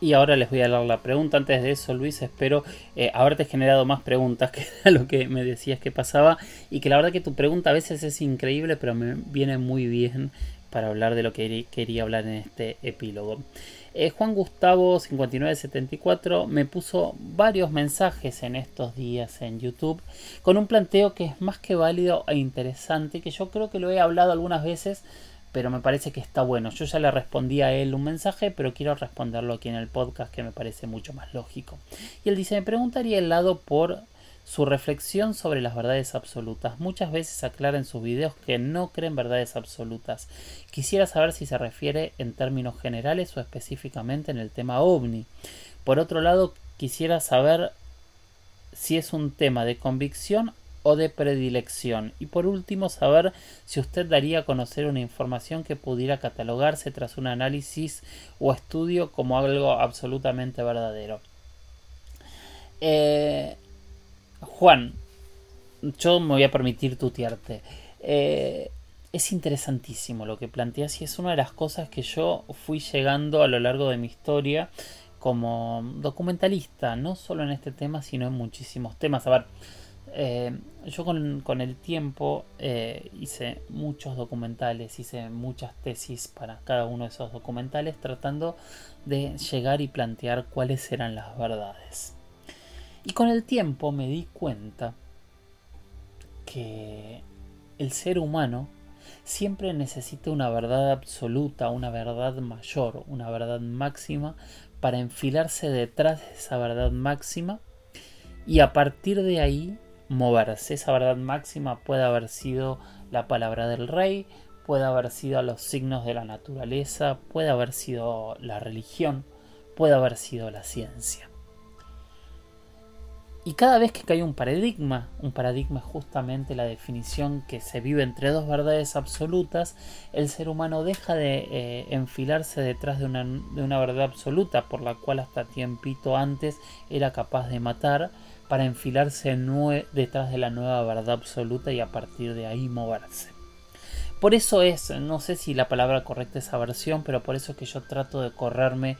Y 0.00 0.14
ahora 0.14 0.36
les 0.36 0.48
voy 0.48 0.62
a 0.62 0.68
dar 0.68 0.86
la 0.86 1.02
pregunta. 1.02 1.36
Antes 1.36 1.62
de 1.62 1.72
eso, 1.72 1.92
Luis, 1.92 2.22
espero 2.22 2.64
eh, 2.96 3.10
haberte 3.12 3.44
generado 3.44 3.84
más 3.84 4.00
preguntas 4.00 4.50
que 4.52 4.66
lo 4.90 5.06
que 5.06 5.28
me 5.28 5.44
decías 5.44 5.78
que 5.78 5.90
pasaba. 5.90 6.38
Y 6.70 6.80
que 6.80 6.88
la 6.88 6.96
verdad 6.96 7.12
que 7.12 7.20
tu 7.20 7.34
pregunta 7.34 7.68
a 7.68 7.74
veces 7.74 8.02
es 8.02 8.22
increíble, 8.22 8.76
pero 8.76 8.94
me 8.94 9.14
viene 9.14 9.58
muy 9.58 9.86
bien 9.88 10.30
para 10.70 10.88
hablar 10.88 11.14
de 11.14 11.22
lo 11.22 11.34
que 11.34 11.66
quería 11.70 12.04
hablar 12.04 12.26
en 12.26 12.34
este 12.34 12.78
epílogo. 12.82 13.42
Eh, 13.94 14.10
Juan 14.10 14.34
Gustavo 14.34 15.00
5974 15.00 16.46
me 16.46 16.64
puso 16.64 17.14
varios 17.18 17.70
mensajes 17.70 18.42
en 18.42 18.54
estos 18.56 18.94
días 18.94 19.42
en 19.42 19.58
YouTube 19.58 20.00
con 20.42 20.56
un 20.56 20.66
planteo 20.66 21.14
que 21.14 21.24
es 21.24 21.40
más 21.40 21.58
que 21.58 21.74
válido 21.74 22.24
e 22.28 22.36
interesante, 22.36 23.20
que 23.20 23.30
yo 23.30 23.50
creo 23.50 23.70
que 23.70 23.80
lo 23.80 23.90
he 23.90 24.00
hablado 24.00 24.32
algunas 24.32 24.62
veces 24.62 25.02
pero 25.52 25.70
me 25.70 25.80
parece 25.80 26.12
que 26.12 26.20
está 26.20 26.42
bueno. 26.42 26.70
Yo 26.70 26.84
ya 26.84 26.98
le 26.98 27.10
respondí 27.10 27.62
a 27.62 27.72
él 27.72 27.94
un 27.94 28.04
mensaje, 28.04 28.50
pero 28.50 28.72
quiero 28.72 28.94
responderlo 28.94 29.54
aquí 29.54 29.68
en 29.68 29.74
el 29.74 29.88
podcast 29.88 30.32
que 30.32 30.42
me 30.42 30.52
parece 30.52 30.86
mucho 30.86 31.12
más 31.12 31.32
lógico. 31.34 31.78
Y 32.24 32.28
él 32.28 32.36
dice, 32.36 32.54
me 32.54 32.62
preguntaría 32.62 33.18
el 33.18 33.28
lado 33.28 33.58
por 33.58 34.02
su 34.50 34.64
reflexión 34.64 35.34
sobre 35.34 35.60
las 35.60 35.76
verdades 35.76 36.16
absolutas. 36.16 36.80
Muchas 36.80 37.12
veces 37.12 37.44
aclara 37.44 37.78
en 37.78 37.84
sus 37.84 38.02
videos 38.02 38.34
que 38.34 38.58
no 38.58 38.88
creen 38.88 39.14
verdades 39.14 39.54
absolutas. 39.54 40.26
Quisiera 40.72 41.06
saber 41.06 41.32
si 41.32 41.46
se 41.46 41.56
refiere 41.56 42.14
en 42.18 42.32
términos 42.32 42.80
generales 42.80 43.36
o 43.36 43.40
específicamente 43.40 44.32
en 44.32 44.38
el 44.38 44.50
tema 44.50 44.80
ovni. 44.80 45.24
Por 45.84 46.00
otro 46.00 46.20
lado, 46.20 46.52
quisiera 46.78 47.20
saber 47.20 47.70
si 48.72 48.96
es 48.96 49.12
un 49.12 49.30
tema 49.30 49.64
de 49.64 49.76
convicción 49.76 50.52
o 50.82 50.96
de 50.96 51.10
predilección. 51.10 52.12
Y 52.18 52.26
por 52.26 52.46
último, 52.46 52.88
saber 52.88 53.32
si 53.66 53.78
usted 53.78 54.06
daría 54.06 54.40
a 54.40 54.44
conocer 54.44 54.86
una 54.86 54.98
información 54.98 55.62
que 55.62 55.76
pudiera 55.76 56.18
catalogarse 56.18 56.90
tras 56.90 57.18
un 57.18 57.28
análisis 57.28 58.02
o 58.40 58.52
estudio 58.52 59.12
como 59.12 59.38
algo 59.38 59.74
absolutamente 59.74 60.64
verdadero. 60.64 61.20
Eh, 62.80 63.56
Juan, 64.40 64.94
yo 65.98 66.20
me 66.20 66.34
voy 66.34 66.42
a 66.42 66.50
permitir 66.50 66.96
tutearte. 66.96 67.62
Eh, 68.00 68.70
es 69.12 69.32
interesantísimo 69.32 70.24
lo 70.24 70.38
que 70.38 70.48
planteas 70.48 71.00
y 71.00 71.04
es 71.04 71.18
una 71.18 71.30
de 71.30 71.36
las 71.36 71.52
cosas 71.52 71.88
que 71.88 72.02
yo 72.02 72.44
fui 72.64 72.78
llegando 72.80 73.42
a 73.42 73.48
lo 73.48 73.58
largo 73.58 73.90
de 73.90 73.96
mi 73.96 74.06
historia 74.06 74.70
como 75.18 75.82
documentalista, 75.96 76.96
no 76.96 77.16
solo 77.16 77.42
en 77.42 77.50
este 77.50 77.72
tema, 77.72 78.02
sino 78.02 78.26
en 78.26 78.32
muchísimos 78.32 78.96
temas. 78.98 79.26
A 79.26 79.30
ver, 79.30 79.44
eh, 80.12 80.58
yo 80.86 81.04
con, 81.04 81.60
el 81.60 81.76
tiempo 81.76 82.44
eh, 82.58 83.10
hice 83.20 83.62
muchos 83.68 84.16
documentales, 84.16 84.98
hice 84.98 85.28
muchas 85.28 85.74
tesis 85.82 86.28
para 86.28 86.60
cada 86.64 86.86
uno 86.86 87.04
de 87.04 87.10
esos 87.10 87.32
documentales 87.32 88.00
tratando 88.00 88.56
de 89.04 89.36
llegar 89.36 89.80
y 89.80 89.88
plantear 89.88 90.46
cuáles 90.46 90.90
eran 90.90 91.14
las 91.14 91.36
verdades. 91.36 92.14
Y 93.04 93.12
con 93.12 93.28
el 93.28 93.44
tiempo 93.44 93.92
me 93.92 94.08
di 94.08 94.28
cuenta 94.32 94.94
que 96.44 97.22
el 97.78 97.92
ser 97.92 98.18
humano 98.18 98.68
siempre 99.24 99.72
necesita 99.72 100.30
una 100.30 100.50
verdad 100.50 100.90
absoluta, 100.90 101.70
una 101.70 101.90
verdad 101.90 102.36
mayor, 102.38 103.04
una 103.06 103.30
verdad 103.30 103.60
máxima 103.60 104.36
para 104.80 104.98
enfilarse 104.98 105.70
detrás 105.70 106.20
de 106.20 106.32
esa 106.34 106.58
verdad 106.58 106.90
máxima 106.90 107.60
y 108.46 108.60
a 108.60 108.72
partir 108.72 109.22
de 109.22 109.40
ahí 109.40 109.78
moverse. 110.08 110.74
Esa 110.74 110.92
verdad 110.92 111.16
máxima 111.16 111.80
puede 111.80 112.02
haber 112.02 112.28
sido 112.28 112.80
la 113.10 113.28
palabra 113.28 113.68
del 113.68 113.88
rey, 113.88 114.26
puede 114.66 114.84
haber 114.84 115.10
sido 115.10 115.40
los 115.42 115.62
signos 115.62 116.04
de 116.04 116.14
la 116.14 116.24
naturaleza, 116.24 117.18
puede 117.32 117.48
haber 117.48 117.72
sido 117.72 118.36
la 118.40 118.58
religión, 118.58 119.24
puede 119.74 119.94
haber 119.94 120.16
sido 120.16 120.50
la 120.50 120.62
ciencia. 120.62 121.29
Y 123.50 123.54
cada 123.54 123.80
vez 123.80 123.90
que 123.90 124.04
cae 124.04 124.22
un 124.22 124.34
paradigma, 124.34 125.08
un 125.18 125.32
paradigma 125.32 125.80
es 125.80 125.84
justamente 125.84 126.54
la 126.54 126.62
definición 126.62 127.42
que 127.48 127.60
se 127.60 127.80
vive 127.80 128.04
entre 128.04 128.30
dos 128.30 128.46
verdades 128.46 128.94
absolutas, 128.94 129.74
el 130.12 130.28
ser 130.28 130.48
humano 130.48 130.84
deja 130.84 131.16
de 131.16 131.48
eh, 131.50 131.86
enfilarse 131.90 132.60
detrás 132.60 133.00
de 133.00 133.06
una, 133.06 133.24
de 133.24 133.64
una 133.64 133.80
verdad 133.80 134.04
absoluta 134.04 134.68
por 134.68 134.82
la 134.82 134.94
cual 134.94 135.18
hasta 135.18 135.46
tiempito 135.46 136.16
antes 136.16 136.58
era 136.90 137.12
capaz 137.12 137.48
de 137.48 137.58
matar, 137.58 138.12
para 138.48 138.66
enfilarse 138.66 139.36
detrás 139.94 140.30
de 140.30 140.38
la 140.38 140.50
nueva 140.50 140.84
verdad 140.84 141.10
absoluta 141.10 141.72
y 141.72 141.80
a 141.80 141.90
partir 141.90 142.34
de 142.34 142.46
ahí 142.46 142.68
moverse. 142.68 143.30
Por 144.20 144.32
eso 144.32 144.62
es, 144.62 144.90
no 144.90 145.18
sé 145.18 145.34
si 145.34 145.54
la 145.54 145.66
palabra 145.66 146.04
correcta 146.04 146.38
es 146.38 146.52
aversión, 146.52 147.02
pero 147.02 147.24
por 147.24 147.34
eso 147.34 147.50
es 147.50 147.58
que 147.58 147.66
yo 147.66 147.80
trato 147.80 148.20
de 148.20 148.30
correrme 148.30 148.96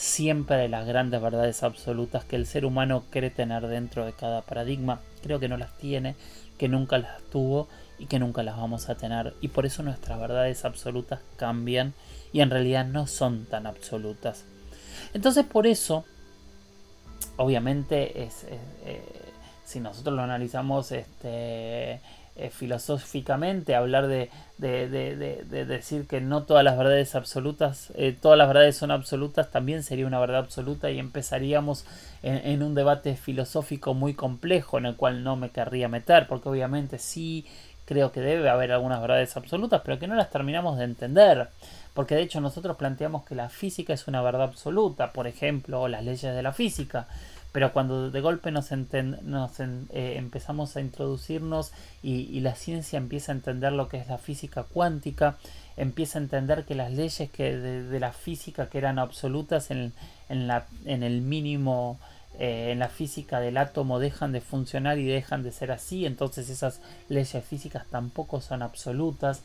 siempre 0.00 0.66
las 0.70 0.86
grandes 0.86 1.20
verdades 1.20 1.62
absolutas 1.62 2.24
que 2.24 2.36
el 2.36 2.46
ser 2.46 2.64
humano 2.64 3.04
cree 3.10 3.28
tener 3.28 3.66
dentro 3.66 4.06
de 4.06 4.14
cada 4.14 4.40
paradigma. 4.40 5.00
Creo 5.22 5.38
que 5.40 5.48
no 5.48 5.58
las 5.58 5.76
tiene, 5.76 6.16
que 6.56 6.68
nunca 6.68 6.96
las 6.96 7.20
tuvo 7.24 7.68
y 7.98 8.06
que 8.06 8.18
nunca 8.18 8.42
las 8.42 8.56
vamos 8.56 8.88
a 8.88 8.94
tener. 8.94 9.34
Y 9.42 9.48
por 9.48 9.66
eso 9.66 9.82
nuestras 9.82 10.18
verdades 10.18 10.64
absolutas 10.64 11.20
cambian 11.36 11.92
y 12.32 12.40
en 12.40 12.48
realidad 12.48 12.86
no 12.86 13.06
son 13.06 13.44
tan 13.44 13.66
absolutas. 13.66 14.46
Entonces 15.12 15.44
por 15.44 15.66
eso 15.66 16.06
obviamente 17.36 18.22
es, 18.22 18.46
eh, 18.84 19.02
si 19.66 19.80
nosotros 19.80 20.16
lo 20.16 20.22
analizamos 20.22 20.92
este, 20.92 22.00
eh, 22.42 22.48
filosóficamente, 22.48 23.74
hablar 23.74 24.06
de, 24.06 24.30
decir 24.56 26.06
que 26.06 26.22
no 26.22 26.44
todas 26.44 26.64
las 26.64 26.78
verdades 26.78 27.14
absolutas, 27.14 27.92
eh, 27.96 28.16
todas 28.18 28.38
las 28.38 28.48
verdades 28.48 28.78
son 28.78 28.90
absolutas, 28.90 29.50
también 29.50 29.82
sería 29.82 30.06
una 30.06 30.18
verdad 30.20 30.38
absoluta 30.38 30.90
y 30.90 30.98
empezaríamos 30.98 31.84
en, 32.22 32.62
un 32.62 32.74
debate 32.74 33.16
filosófico 33.16 33.92
muy 33.92 34.14
complejo 34.14 34.78
en 34.78 34.86
el 34.86 34.96
cual 34.96 35.22
no 35.22 35.36
me 35.36 35.50
querría 35.50 35.88
meter, 35.88 36.26
porque 36.28 36.48
obviamente 36.48 36.98
sí 36.98 37.44
creo 37.84 38.10
que 38.10 38.20
debe 38.20 38.48
haber 38.48 38.72
algunas 38.72 39.02
verdades 39.02 39.36
absolutas, 39.36 39.82
pero 39.84 39.98
que 39.98 40.08
no 40.08 40.14
las 40.14 40.30
terminamos 40.30 40.78
de 40.78 40.84
entender. 40.84 41.48
Porque 41.92 42.14
de 42.14 42.22
hecho 42.22 42.40
nosotros 42.40 42.76
planteamos 42.78 43.24
que 43.24 43.34
la 43.34 43.50
física 43.50 43.92
es 43.92 44.08
una 44.08 44.22
verdad 44.22 44.44
absoluta, 44.44 45.12
por 45.12 45.26
ejemplo, 45.26 45.88
las 45.88 46.04
leyes 46.04 46.34
de 46.34 46.42
la 46.42 46.54
física. 46.54 47.06
Pero 47.52 47.72
cuando 47.72 48.10
de 48.10 48.20
golpe 48.20 48.50
nos, 48.50 48.70
nos 48.70 49.60
eh, 49.60 50.14
empezamos 50.16 50.76
a 50.76 50.80
introducirnos 50.80 51.72
y, 52.02 52.40
la 52.40 52.54
ciencia 52.54 52.96
empieza 52.96 53.32
a 53.32 53.34
entender 53.34 53.72
lo 53.72 53.88
que 53.88 53.98
es 53.98 54.08
la 54.08 54.18
física 54.18 54.62
cuántica, 54.62 55.36
empieza 55.76 56.18
a 56.18 56.22
entender 56.22 56.64
que 56.64 56.74
las 56.74 56.92
leyes 56.92 57.30
que 57.30 57.56
de, 57.56 58.00
la 58.00 58.12
física 58.12 58.68
que 58.68 58.78
eran 58.78 58.98
absolutas 58.98 59.70
en 59.70 59.92
el 60.28 61.20
mínimo 61.22 61.98
eh, 62.38 62.70
en 62.70 62.78
la 62.78 62.88
física 62.88 63.38
del 63.40 63.58
átomo 63.58 63.98
dejan 63.98 64.32
de 64.32 64.40
funcionar 64.40 64.98
y 64.98 65.04
dejan 65.04 65.42
de 65.42 65.52
ser 65.52 65.72
así, 65.72 66.06
entonces 66.06 66.48
esas 66.48 66.80
leyes 67.08 67.44
físicas 67.44 67.84
tampoco 67.90 68.40
son 68.40 68.62
absolutas. 68.62 69.42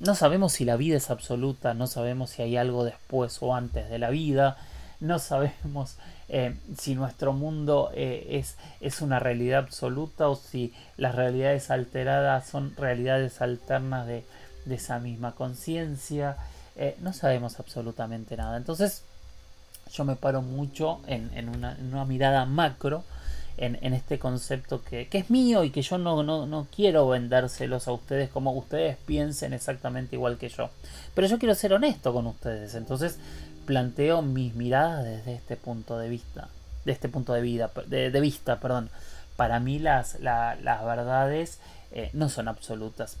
No 0.00 0.14
sabemos 0.14 0.52
si 0.52 0.66
la 0.66 0.76
vida 0.76 0.96
es 0.96 1.10
absoluta, 1.10 1.72
no 1.72 1.86
sabemos 1.86 2.30
si 2.30 2.42
hay 2.42 2.58
algo 2.58 2.84
después 2.84 3.38
o 3.40 3.54
antes 3.54 3.88
de 3.88 3.98
la 3.98 4.10
vida, 4.10 4.58
no 5.00 5.18
sabemos 5.18 5.96
eh, 6.28 6.56
si 6.78 6.94
nuestro 6.94 7.32
mundo 7.32 7.90
eh, 7.94 8.26
es, 8.30 8.56
es, 8.80 9.02
una 9.02 9.18
realidad 9.18 9.60
absoluta 9.60 10.28
o 10.28 10.36
si 10.36 10.72
las 10.96 11.14
realidades 11.14 11.70
alteradas 11.70 12.46
son 12.46 12.74
realidades 12.76 13.42
alternas 13.42 14.06
de, 14.06 14.24
de 14.64 14.74
esa 14.74 14.98
misma 14.98 15.34
conciencia. 15.34 16.36
Eh, 16.76 16.96
no 17.00 17.12
sabemos 17.12 17.60
absolutamente 17.60 18.36
nada. 18.36 18.56
Entonces 18.56 19.02
yo 19.92 20.04
me 20.04 20.16
paro 20.16 20.42
mucho 20.42 21.00
en, 21.06 21.30
en, 21.34 21.48
una, 21.48 21.76
una, 21.80 22.04
mirada 22.04 22.44
macro. 22.46 23.04
En, 23.56 23.78
en 23.82 23.94
este 23.94 24.18
concepto 24.18 24.82
que, 24.82 25.06
que, 25.06 25.18
es 25.18 25.30
mío 25.30 25.62
y 25.62 25.70
que 25.70 25.80
yo 25.80 25.96
no, 25.96 26.24
no, 26.24 26.44
no 26.44 26.66
quiero 26.74 27.06
vendérselos 27.06 27.86
a 27.86 27.92
ustedes 27.92 28.28
como 28.28 28.52
ustedes 28.52 28.96
piensen 29.06 29.52
exactamente 29.52 30.16
igual 30.16 30.38
que 30.38 30.48
yo. 30.48 30.70
Pero 31.14 31.28
yo 31.28 31.38
quiero 31.38 31.54
ser 31.54 31.72
honesto 31.72 32.12
con 32.12 32.26
ustedes. 32.26 32.74
Entonces 32.74 33.16
planteo 33.64 34.22
mis 34.22 34.54
miradas 34.54 35.04
desde 35.04 35.34
este 35.34 35.56
punto 35.56 35.98
de 35.98 36.08
vista, 36.08 36.48
de 36.84 36.92
este 36.92 37.08
punto 37.08 37.32
de, 37.32 37.40
vida, 37.40 37.70
de, 37.86 38.20
vista, 38.20 38.60
perdón. 38.60 38.90
Para 39.36 39.58
mí 39.58 39.78
las, 39.78 40.20
la, 40.20 40.56
las 40.62 40.84
verdades 40.84 41.58
eh, 41.90 42.10
no 42.12 42.28
son 42.28 42.48
absolutas. 42.48 43.16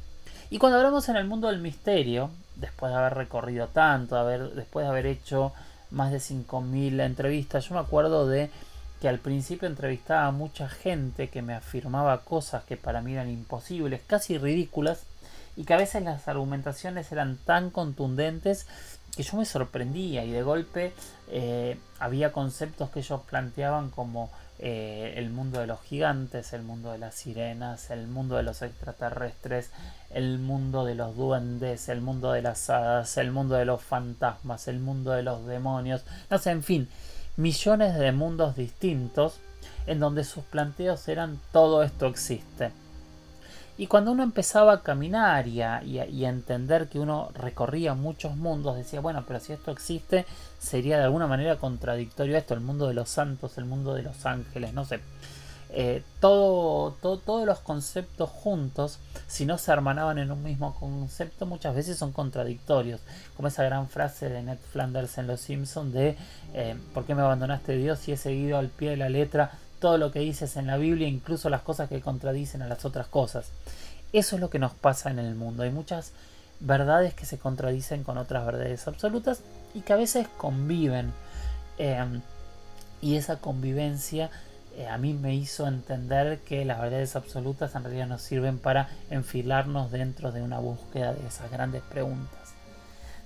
Y 0.50 0.58
cuando 0.58 0.78
hablamos 0.78 1.08
en 1.08 1.16
el 1.16 1.26
mundo 1.26 1.48
del 1.48 1.60
misterio, 1.60 2.30
después 2.56 2.92
de 2.92 2.98
haber 2.98 3.14
recorrido 3.14 3.68
tanto, 3.68 4.24
después 4.26 4.84
de 4.84 4.90
haber 4.90 5.06
hecho 5.06 5.52
más 5.90 6.12
de 6.12 6.18
5.000 6.18 7.00
entrevistas, 7.00 7.68
yo 7.68 7.74
me 7.74 7.80
acuerdo 7.80 8.28
de 8.28 8.50
que 9.00 9.08
al 9.08 9.18
principio 9.18 9.68
entrevistaba 9.68 10.26
a 10.26 10.32
mucha 10.32 10.68
gente 10.68 11.28
que 11.28 11.42
me 11.42 11.54
afirmaba 11.54 12.22
cosas 12.22 12.64
que 12.64 12.76
para 12.76 13.00
mí 13.00 13.12
eran 13.12 13.30
imposibles, 13.30 14.00
casi 14.06 14.38
ridículas, 14.38 15.04
y 15.56 15.64
que 15.64 15.74
a 15.74 15.78
veces 15.78 16.02
las 16.02 16.26
argumentaciones 16.26 17.12
eran 17.12 17.36
tan 17.36 17.70
contundentes 17.70 18.66
que 19.16 19.22
yo 19.22 19.36
me 19.36 19.44
sorprendía 19.44 20.24
y 20.24 20.30
de 20.30 20.42
golpe 20.42 20.92
eh, 21.28 21.78
había 21.98 22.32
conceptos 22.32 22.90
que 22.90 23.00
ellos 23.00 23.20
planteaban 23.28 23.90
como 23.90 24.30
eh, 24.58 25.14
el 25.16 25.30
mundo 25.30 25.60
de 25.60 25.66
los 25.66 25.80
gigantes, 25.82 26.52
el 26.52 26.62
mundo 26.62 26.92
de 26.92 26.98
las 26.98 27.14
sirenas, 27.14 27.90
el 27.90 28.06
mundo 28.06 28.36
de 28.36 28.44
los 28.44 28.62
extraterrestres, 28.62 29.70
el 30.10 30.38
mundo 30.38 30.84
de 30.84 30.94
los 30.94 31.16
duendes, 31.16 31.88
el 31.88 32.00
mundo 32.00 32.32
de 32.32 32.42
las 32.42 32.70
hadas, 32.70 33.16
el 33.16 33.30
mundo 33.30 33.56
de 33.56 33.64
los 33.64 33.82
fantasmas, 33.82 34.68
el 34.68 34.78
mundo 34.78 35.10
de 35.10 35.22
los 35.22 35.44
demonios, 35.46 36.04
no 36.30 36.38
sé, 36.38 36.50
en 36.50 36.62
fin, 36.62 36.88
millones 37.36 37.98
de 37.98 38.12
mundos 38.12 38.54
distintos 38.56 39.40
en 39.86 39.98
donde 39.98 40.24
sus 40.24 40.44
planteos 40.44 41.08
eran 41.08 41.40
todo 41.52 41.82
esto 41.82 42.06
existe. 42.06 42.70
Y 43.76 43.88
cuando 43.88 44.12
uno 44.12 44.22
empezaba 44.22 44.72
a 44.72 44.82
caminar 44.82 45.48
y 45.48 45.60
a, 45.60 45.80
entender 45.82 46.88
que 46.88 47.00
uno 47.00 47.30
recorría 47.34 47.94
muchos 47.94 48.36
mundos, 48.36 48.76
decía, 48.76 49.00
bueno, 49.00 49.24
pero 49.26 49.40
si 49.40 49.52
esto 49.52 49.72
existe, 49.72 50.26
sería 50.58 50.96
de 50.98 51.04
alguna 51.04 51.26
manera 51.26 51.56
contradictorio 51.56 52.36
a 52.36 52.38
esto, 52.38 52.54
el 52.54 52.60
mundo 52.60 52.86
de 52.86 52.94
los 52.94 53.08
santos, 53.08 53.58
el 53.58 53.64
mundo 53.64 53.94
de 53.94 54.02
los 54.02 54.26
ángeles, 54.26 54.74
no 54.74 54.84
sé. 54.84 55.00
Eh, 55.76 56.04
todo, 56.20 56.92
todos 57.00 57.46
los 57.46 57.58
conceptos 57.58 58.30
juntos, 58.30 59.00
si 59.26 59.44
no 59.44 59.58
se 59.58 59.72
hermanaban 59.72 60.18
en 60.18 60.30
un 60.30 60.40
mismo 60.40 60.72
concepto, 60.78 61.46
muchas 61.46 61.74
veces 61.74 61.98
son 61.98 62.12
contradictorios. 62.12 63.00
Como 63.36 63.48
esa 63.48 63.64
gran 63.64 63.88
frase 63.88 64.28
de 64.28 64.40
Ned 64.44 64.58
Flanders 64.70 65.18
en 65.18 65.26
Los 65.26 65.40
Simpsons 65.40 65.92
de 65.92 66.16
eh, 66.52 66.76
¿por 66.92 67.04
qué 67.04 67.16
me 67.16 67.22
abandonaste 67.22 67.76
Dios 67.76 67.98
si 67.98 68.12
he 68.12 68.16
seguido 68.16 68.56
al 68.56 68.68
pie 68.68 68.90
de 68.90 68.98
la 68.98 69.08
letra 69.08 69.50
todo 69.84 69.98
lo 69.98 70.10
que 70.10 70.20
dices 70.20 70.56
en 70.56 70.66
la 70.66 70.78
Biblia, 70.78 71.06
incluso 71.06 71.50
las 71.50 71.60
cosas 71.60 71.90
que 71.90 72.00
contradicen 72.00 72.62
a 72.62 72.66
las 72.66 72.86
otras 72.86 73.06
cosas. 73.06 73.50
Eso 74.14 74.36
es 74.36 74.40
lo 74.40 74.48
que 74.48 74.58
nos 74.58 74.72
pasa 74.72 75.10
en 75.10 75.18
el 75.18 75.34
mundo. 75.34 75.62
Hay 75.62 75.68
muchas 75.68 76.12
verdades 76.58 77.12
que 77.12 77.26
se 77.26 77.36
contradicen 77.36 78.02
con 78.02 78.16
otras 78.16 78.46
verdades 78.46 78.88
absolutas 78.88 79.42
y 79.74 79.82
que 79.82 79.92
a 79.92 79.96
veces 79.96 80.26
conviven. 80.38 81.12
Em, 81.76 82.22
y 83.02 83.16
esa 83.16 83.36
convivencia 83.40 84.30
eh, 84.74 84.88
a 84.88 84.96
mí 84.96 85.12
me 85.12 85.34
hizo 85.34 85.66
entender 85.66 86.38
que 86.38 86.64
las 86.64 86.80
verdades 86.80 87.14
absolutas 87.14 87.74
en 87.74 87.84
realidad 87.84 88.06
nos 88.06 88.22
sirven 88.22 88.58
para 88.58 88.88
enfilarnos 89.10 89.90
dentro 89.90 90.32
de 90.32 90.40
una 90.40 90.60
búsqueda 90.60 91.12
de 91.12 91.26
esas 91.26 91.50
grandes 91.50 91.82
preguntas. 91.82 92.54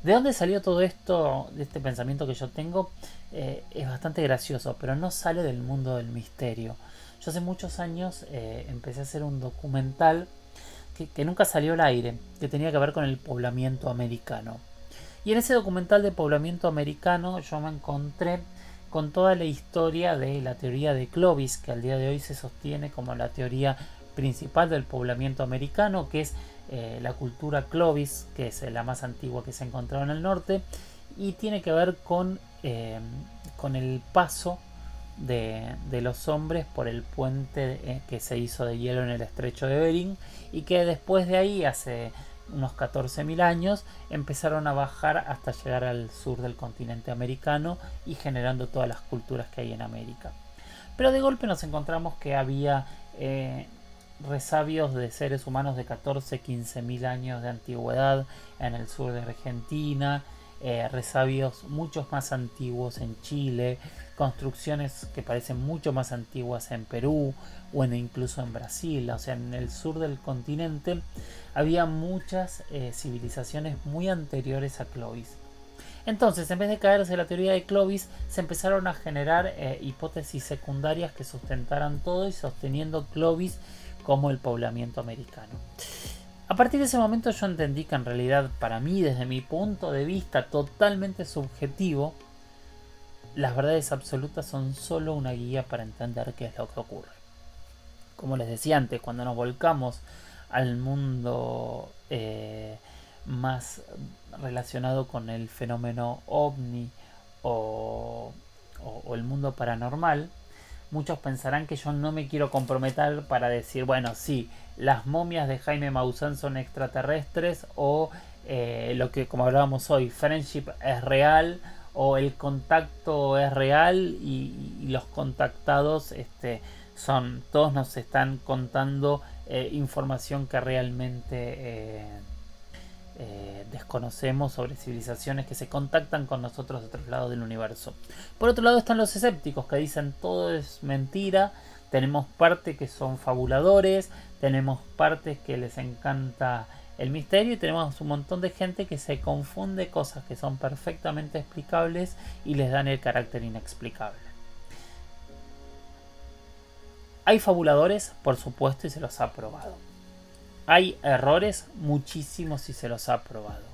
¿De 0.02 0.12
dónde 0.12 0.32
salió 0.32 0.60
todo 0.60 0.80
esto, 0.80 1.50
de 1.52 1.62
este 1.62 1.78
pensamiento 1.78 2.26
que 2.26 2.34
yo 2.34 2.48
tengo? 2.48 2.90
Eh, 3.32 3.62
es 3.72 3.88
bastante 3.88 4.22
gracioso, 4.22 4.76
pero 4.80 4.96
no 4.96 5.10
sale 5.10 5.42
del 5.42 5.58
mundo 5.58 5.96
del 5.96 6.06
misterio. 6.06 6.76
Yo 7.20 7.30
hace 7.30 7.40
muchos 7.40 7.78
años 7.80 8.24
eh, 8.30 8.66
empecé 8.68 9.00
a 9.00 9.02
hacer 9.02 9.22
un 9.22 9.40
documental 9.40 10.28
que, 11.14 11.24
nunca 11.24 11.44
salió 11.44 11.74
al 11.74 11.80
aire, 11.80 12.18
que 12.40 12.48
tenía 12.48 12.72
que 12.72 12.78
ver 12.78 12.92
con 12.92 13.04
el 13.04 13.18
poblamiento 13.18 13.88
americano. 13.88 14.58
Y 15.24 15.32
en 15.32 15.38
ese 15.38 15.54
documental 15.54 16.02
de 16.02 16.10
poblamiento 16.10 16.66
americano 16.66 17.38
yo 17.38 17.60
me 17.60 17.68
encontré 17.68 18.40
con 18.90 19.12
toda 19.12 19.34
la 19.34 19.44
historia 19.44 20.16
de 20.16 20.40
la 20.40 20.54
teoría 20.54 20.94
de 20.94 21.06
Clovis, 21.06 21.58
que 21.58 21.72
al 21.72 21.82
día 21.82 21.98
de 21.98 22.08
hoy 22.08 22.18
se 22.18 22.34
sostiene 22.34 22.90
como 22.90 23.14
la 23.14 23.28
teoría 23.28 23.76
principal 24.16 24.70
del 24.70 24.84
poblamiento 24.84 25.42
americano, 25.42 26.08
que 26.08 26.22
es 26.22 26.34
eh, 26.70 26.98
la 27.02 27.12
cultura 27.12 27.66
Clovis, 27.66 28.26
que 28.34 28.48
es 28.48 28.62
la 28.62 28.82
más 28.82 29.04
antigua 29.04 29.44
que 29.44 29.52
se 29.52 29.62
ha 29.62 29.66
encontrado 29.66 30.04
en 30.04 30.10
el 30.10 30.22
norte, 30.22 30.62
y 31.16 31.32
tiene 31.32 31.62
que 31.62 31.72
ver 31.72 31.96
con, 31.96 32.40
eh, 32.62 32.98
con 33.56 33.76
el 33.76 34.02
paso 34.12 34.58
de, 35.16 35.76
los 35.90 36.28
hombres 36.28 36.64
por 36.66 36.88
el 36.88 37.02
puente 37.02 37.80
eh, 37.84 38.02
que 38.08 38.20
se 38.20 38.38
hizo 38.38 38.64
de 38.64 38.78
hielo 38.78 39.02
en 39.02 39.10
el 39.10 39.20
estrecho 39.20 39.66
de 39.66 39.78
Bering 39.80 40.16
y 40.52 40.62
que 40.62 40.84
después 40.84 41.26
de 41.26 41.36
ahí, 41.36 41.64
hace 41.64 42.12
unos 42.52 42.76
14.000 42.76 43.42
años, 43.42 43.84
empezaron 44.10 44.66
a 44.66 44.72
bajar 44.72 45.18
hasta 45.18 45.52
llegar 45.52 45.84
al 45.84 46.10
sur 46.10 46.40
del 46.40 46.56
continente 46.56 47.10
americano 47.10 47.78
y 48.06 48.14
generando 48.14 48.68
todas 48.68 48.88
las 48.88 49.00
culturas 49.00 49.48
que 49.48 49.62
hay 49.62 49.72
en 49.72 49.82
América. 49.82 50.32
Pero 50.96 51.12
de 51.12 51.20
golpe 51.20 51.46
nos 51.46 51.62
encontramos 51.62 52.14
que 52.14 52.34
había 52.34 52.86
resabios 54.26 54.94
de 54.94 55.10
seres 55.10 55.46
humanos 55.46 55.76
de 55.76 55.84
14, 55.84 56.40
15 56.40 56.82
mil 56.82 57.04
años 57.06 57.42
de 57.42 57.48
antigüedad 57.50 58.26
en 58.58 58.74
el 58.74 58.88
sur 58.88 59.12
de 59.12 59.20
Argentina, 59.20 60.24
eh, 60.60 60.88
resabios 60.88 61.64
muchos 61.64 62.10
más 62.10 62.32
antiguos 62.32 62.98
en 62.98 63.20
Chile, 63.22 63.78
construcciones 64.16 65.06
que 65.14 65.22
parecen 65.22 65.64
mucho 65.64 65.92
más 65.92 66.10
antiguas 66.12 66.72
en 66.72 66.84
Perú 66.84 67.34
o 67.72 67.84
incluso 67.84 68.42
en 68.42 68.52
Brasil, 68.52 69.08
o 69.10 69.18
sea, 69.18 69.34
en 69.34 69.54
el 69.54 69.70
sur 69.70 69.98
del 69.98 70.18
continente 70.18 71.00
había 71.54 71.86
muchas 71.86 72.64
eh, 72.70 72.90
civilizaciones 72.92 73.76
muy 73.84 74.08
anteriores 74.08 74.80
a 74.80 74.84
Clovis. 74.86 75.36
Entonces, 76.06 76.50
en 76.50 76.58
vez 76.58 76.70
de 76.70 76.78
caerse 76.78 77.16
la 77.16 77.26
teoría 77.26 77.52
de 77.52 77.64
Clovis, 77.64 78.08
se 78.28 78.40
empezaron 78.40 78.86
a 78.86 78.94
generar 78.94 79.52
eh, 79.56 79.78
hipótesis 79.82 80.42
secundarias 80.42 81.12
que 81.12 81.22
sustentaran 81.22 82.00
todo 82.00 82.26
y 82.26 82.32
sosteniendo 82.32 83.06
Clovis 83.12 83.58
como 84.02 84.30
el 84.30 84.38
poblamiento 84.38 85.00
americano. 85.00 85.52
A 86.50 86.56
partir 86.56 86.80
de 86.80 86.86
ese 86.86 86.96
momento 86.96 87.30
yo 87.30 87.44
entendí 87.44 87.84
que 87.84 87.94
en 87.94 88.06
realidad 88.06 88.50
para 88.58 88.80
mí, 88.80 89.02
desde 89.02 89.26
mi 89.26 89.42
punto 89.42 89.92
de 89.92 90.06
vista 90.06 90.46
totalmente 90.46 91.26
subjetivo, 91.26 92.14
las 93.34 93.54
verdades 93.54 93.92
absolutas 93.92 94.46
son 94.46 94.74
solo 94.74 95.12
una 95.12 95.32
guía 95.32 95.62
para 95.62 95.82
entender 95.82 96.32
qué 96.32 96.46
es 96.46 96.56
lo 96.56 96.66
que 96.66 96.80
ocurre. 96.80 97.10
Como 98.16 98.38
les 98.38 98.48
decía 98.48 98.78
antes, 98.78 99.00
cuando 99.00 99.26
nos 99.26 99.36
volcamos 99.36 100.00
al 100.48 100.76
mundo 100.78 101.92
eh, 102.08 102.78
más 103.26 103.82
relacionado 104.40 105.06
con 105.06 105.28
el 105.28 105.50
fenómeno 105.50 106.22
ovni 106.26 106.90
o 107.42 108.32
el 109.12 109.22
mundo 109.22 109.52
paranormal, 109.52 110.30
muchos 110.90 111.18
pensarán 111.18 111.66
que 111.66 111.76
yo 111.76 111.92
no 111.92 112.10
me 112.10 112.26
quiero 112.26 112.50
comprometer 112.50 113.22
para 113.26 113.50
decir, 113.50 113.84
bueno, 113.84 114.14
sí, 114.14 114.50
las 114.78 115.06
momias 115.06 115.48
de 115.48 115.58
Jaime 115.58 115.90
Maussan 115.90 116.36
son 116.36 116.56
extraterrestres 116.56 117.66
o 117.74 118.10
eh, 118.46 118.94
lo 118.96 119.10
que 119.10 119.26
como 119.26 119.44
hablábamos 119.44 119.90
hoy, 119.90 120.08
friendship 120.08 120.64
es 120.82 121.02
real 121.02 121.60
o 121.92 122.16
el 122.16 122.34
contacto 122.34 123.38
es 123.38 123.52
real 123.52 124.16
y, 124.22 124.86
los 124.88 125.04
contactados 125.04 126.12
este, 126.12 126.62
son, 126.96 127.42
todos 127.52 127.72
nos 127.72 127.96
están 127.96 128.38
contando 128.38 129.20
eh, 129.46 129.68
información 129.72 130.46
que 130.46 130.60
realmente... 130.60 131.26
Eh, 133.20 133.64
desconocemos 133.72 134.52
sobre 134.52 134.76
civilizaciones 134.76 135.44
que 135.44 135.56
se 135.56 135.68
contactan 135.68 136.26
con 136.26 136.40
nosotros 136.40 136.82
de 136.82 136.86
otro 136.86 137.00
lado 137.08 137.28
del 137.28 137.42
universo. 137.42 137.92
Por 138.38 138.48
otro 138.48 138.62
lado 138.62 138.78
están 138.78 138.96
los 138.96 139.14
escépticos 139.16 139.66
que 139.66 139.74
dicen 139.74 140.14
todo 140.22 140.54
es 140.54 140.84
mentira, 140.84 141.52
tenemos 141.90 142.26
parte 142.36 142.76
que 142.76 142.88
son 142.88 143.18
fabuladores, 143.18 144.10
tenemos 144.40 144.80
partes 144.96 145.38
que 145.38 145.56
les 145.56 145.78
encanta 145.78 146.66
el 146.98 147.10
misterio 147.10 147.52
y 147.52 147.56
tenemos 147.56 148.00
un 148.00 148.08
montón 148.08 148.40
de 148.40 148.50
gente 148.50 148.86
que 148.86 148.98
se 148.98 149.20
confunde 149.20 149.88
cosas 149.88 150.24
que 150.24 150.36
son 150.36 150.56
perfectamente 150.56 151.38
explicables 151.38 152.16
y 152.44 152.54
les 152.54 152.70
dan 152.70 152.88
el 152.88 153.00
carácter 153.00 153.44
inexplicable. 153.44 154.18
Hay 157.24 157.38
fabuladores, 157.38 158.14
por 158.22 158.36
supuesto, 158.36 158.86
y 158.86 158.90
se 158.90 159.00
los 159.00 159.20
ha 159.20 159.32
probado. 159.32 159.76
Hay 160.66 160.98
errores, 161.02 161.66
muchísimos 161.74 162.68
y 162.68 162.72
se 162.72 162.88
los 162.88 163.08
ha 163.08 163.22
probado. 163.22 163.64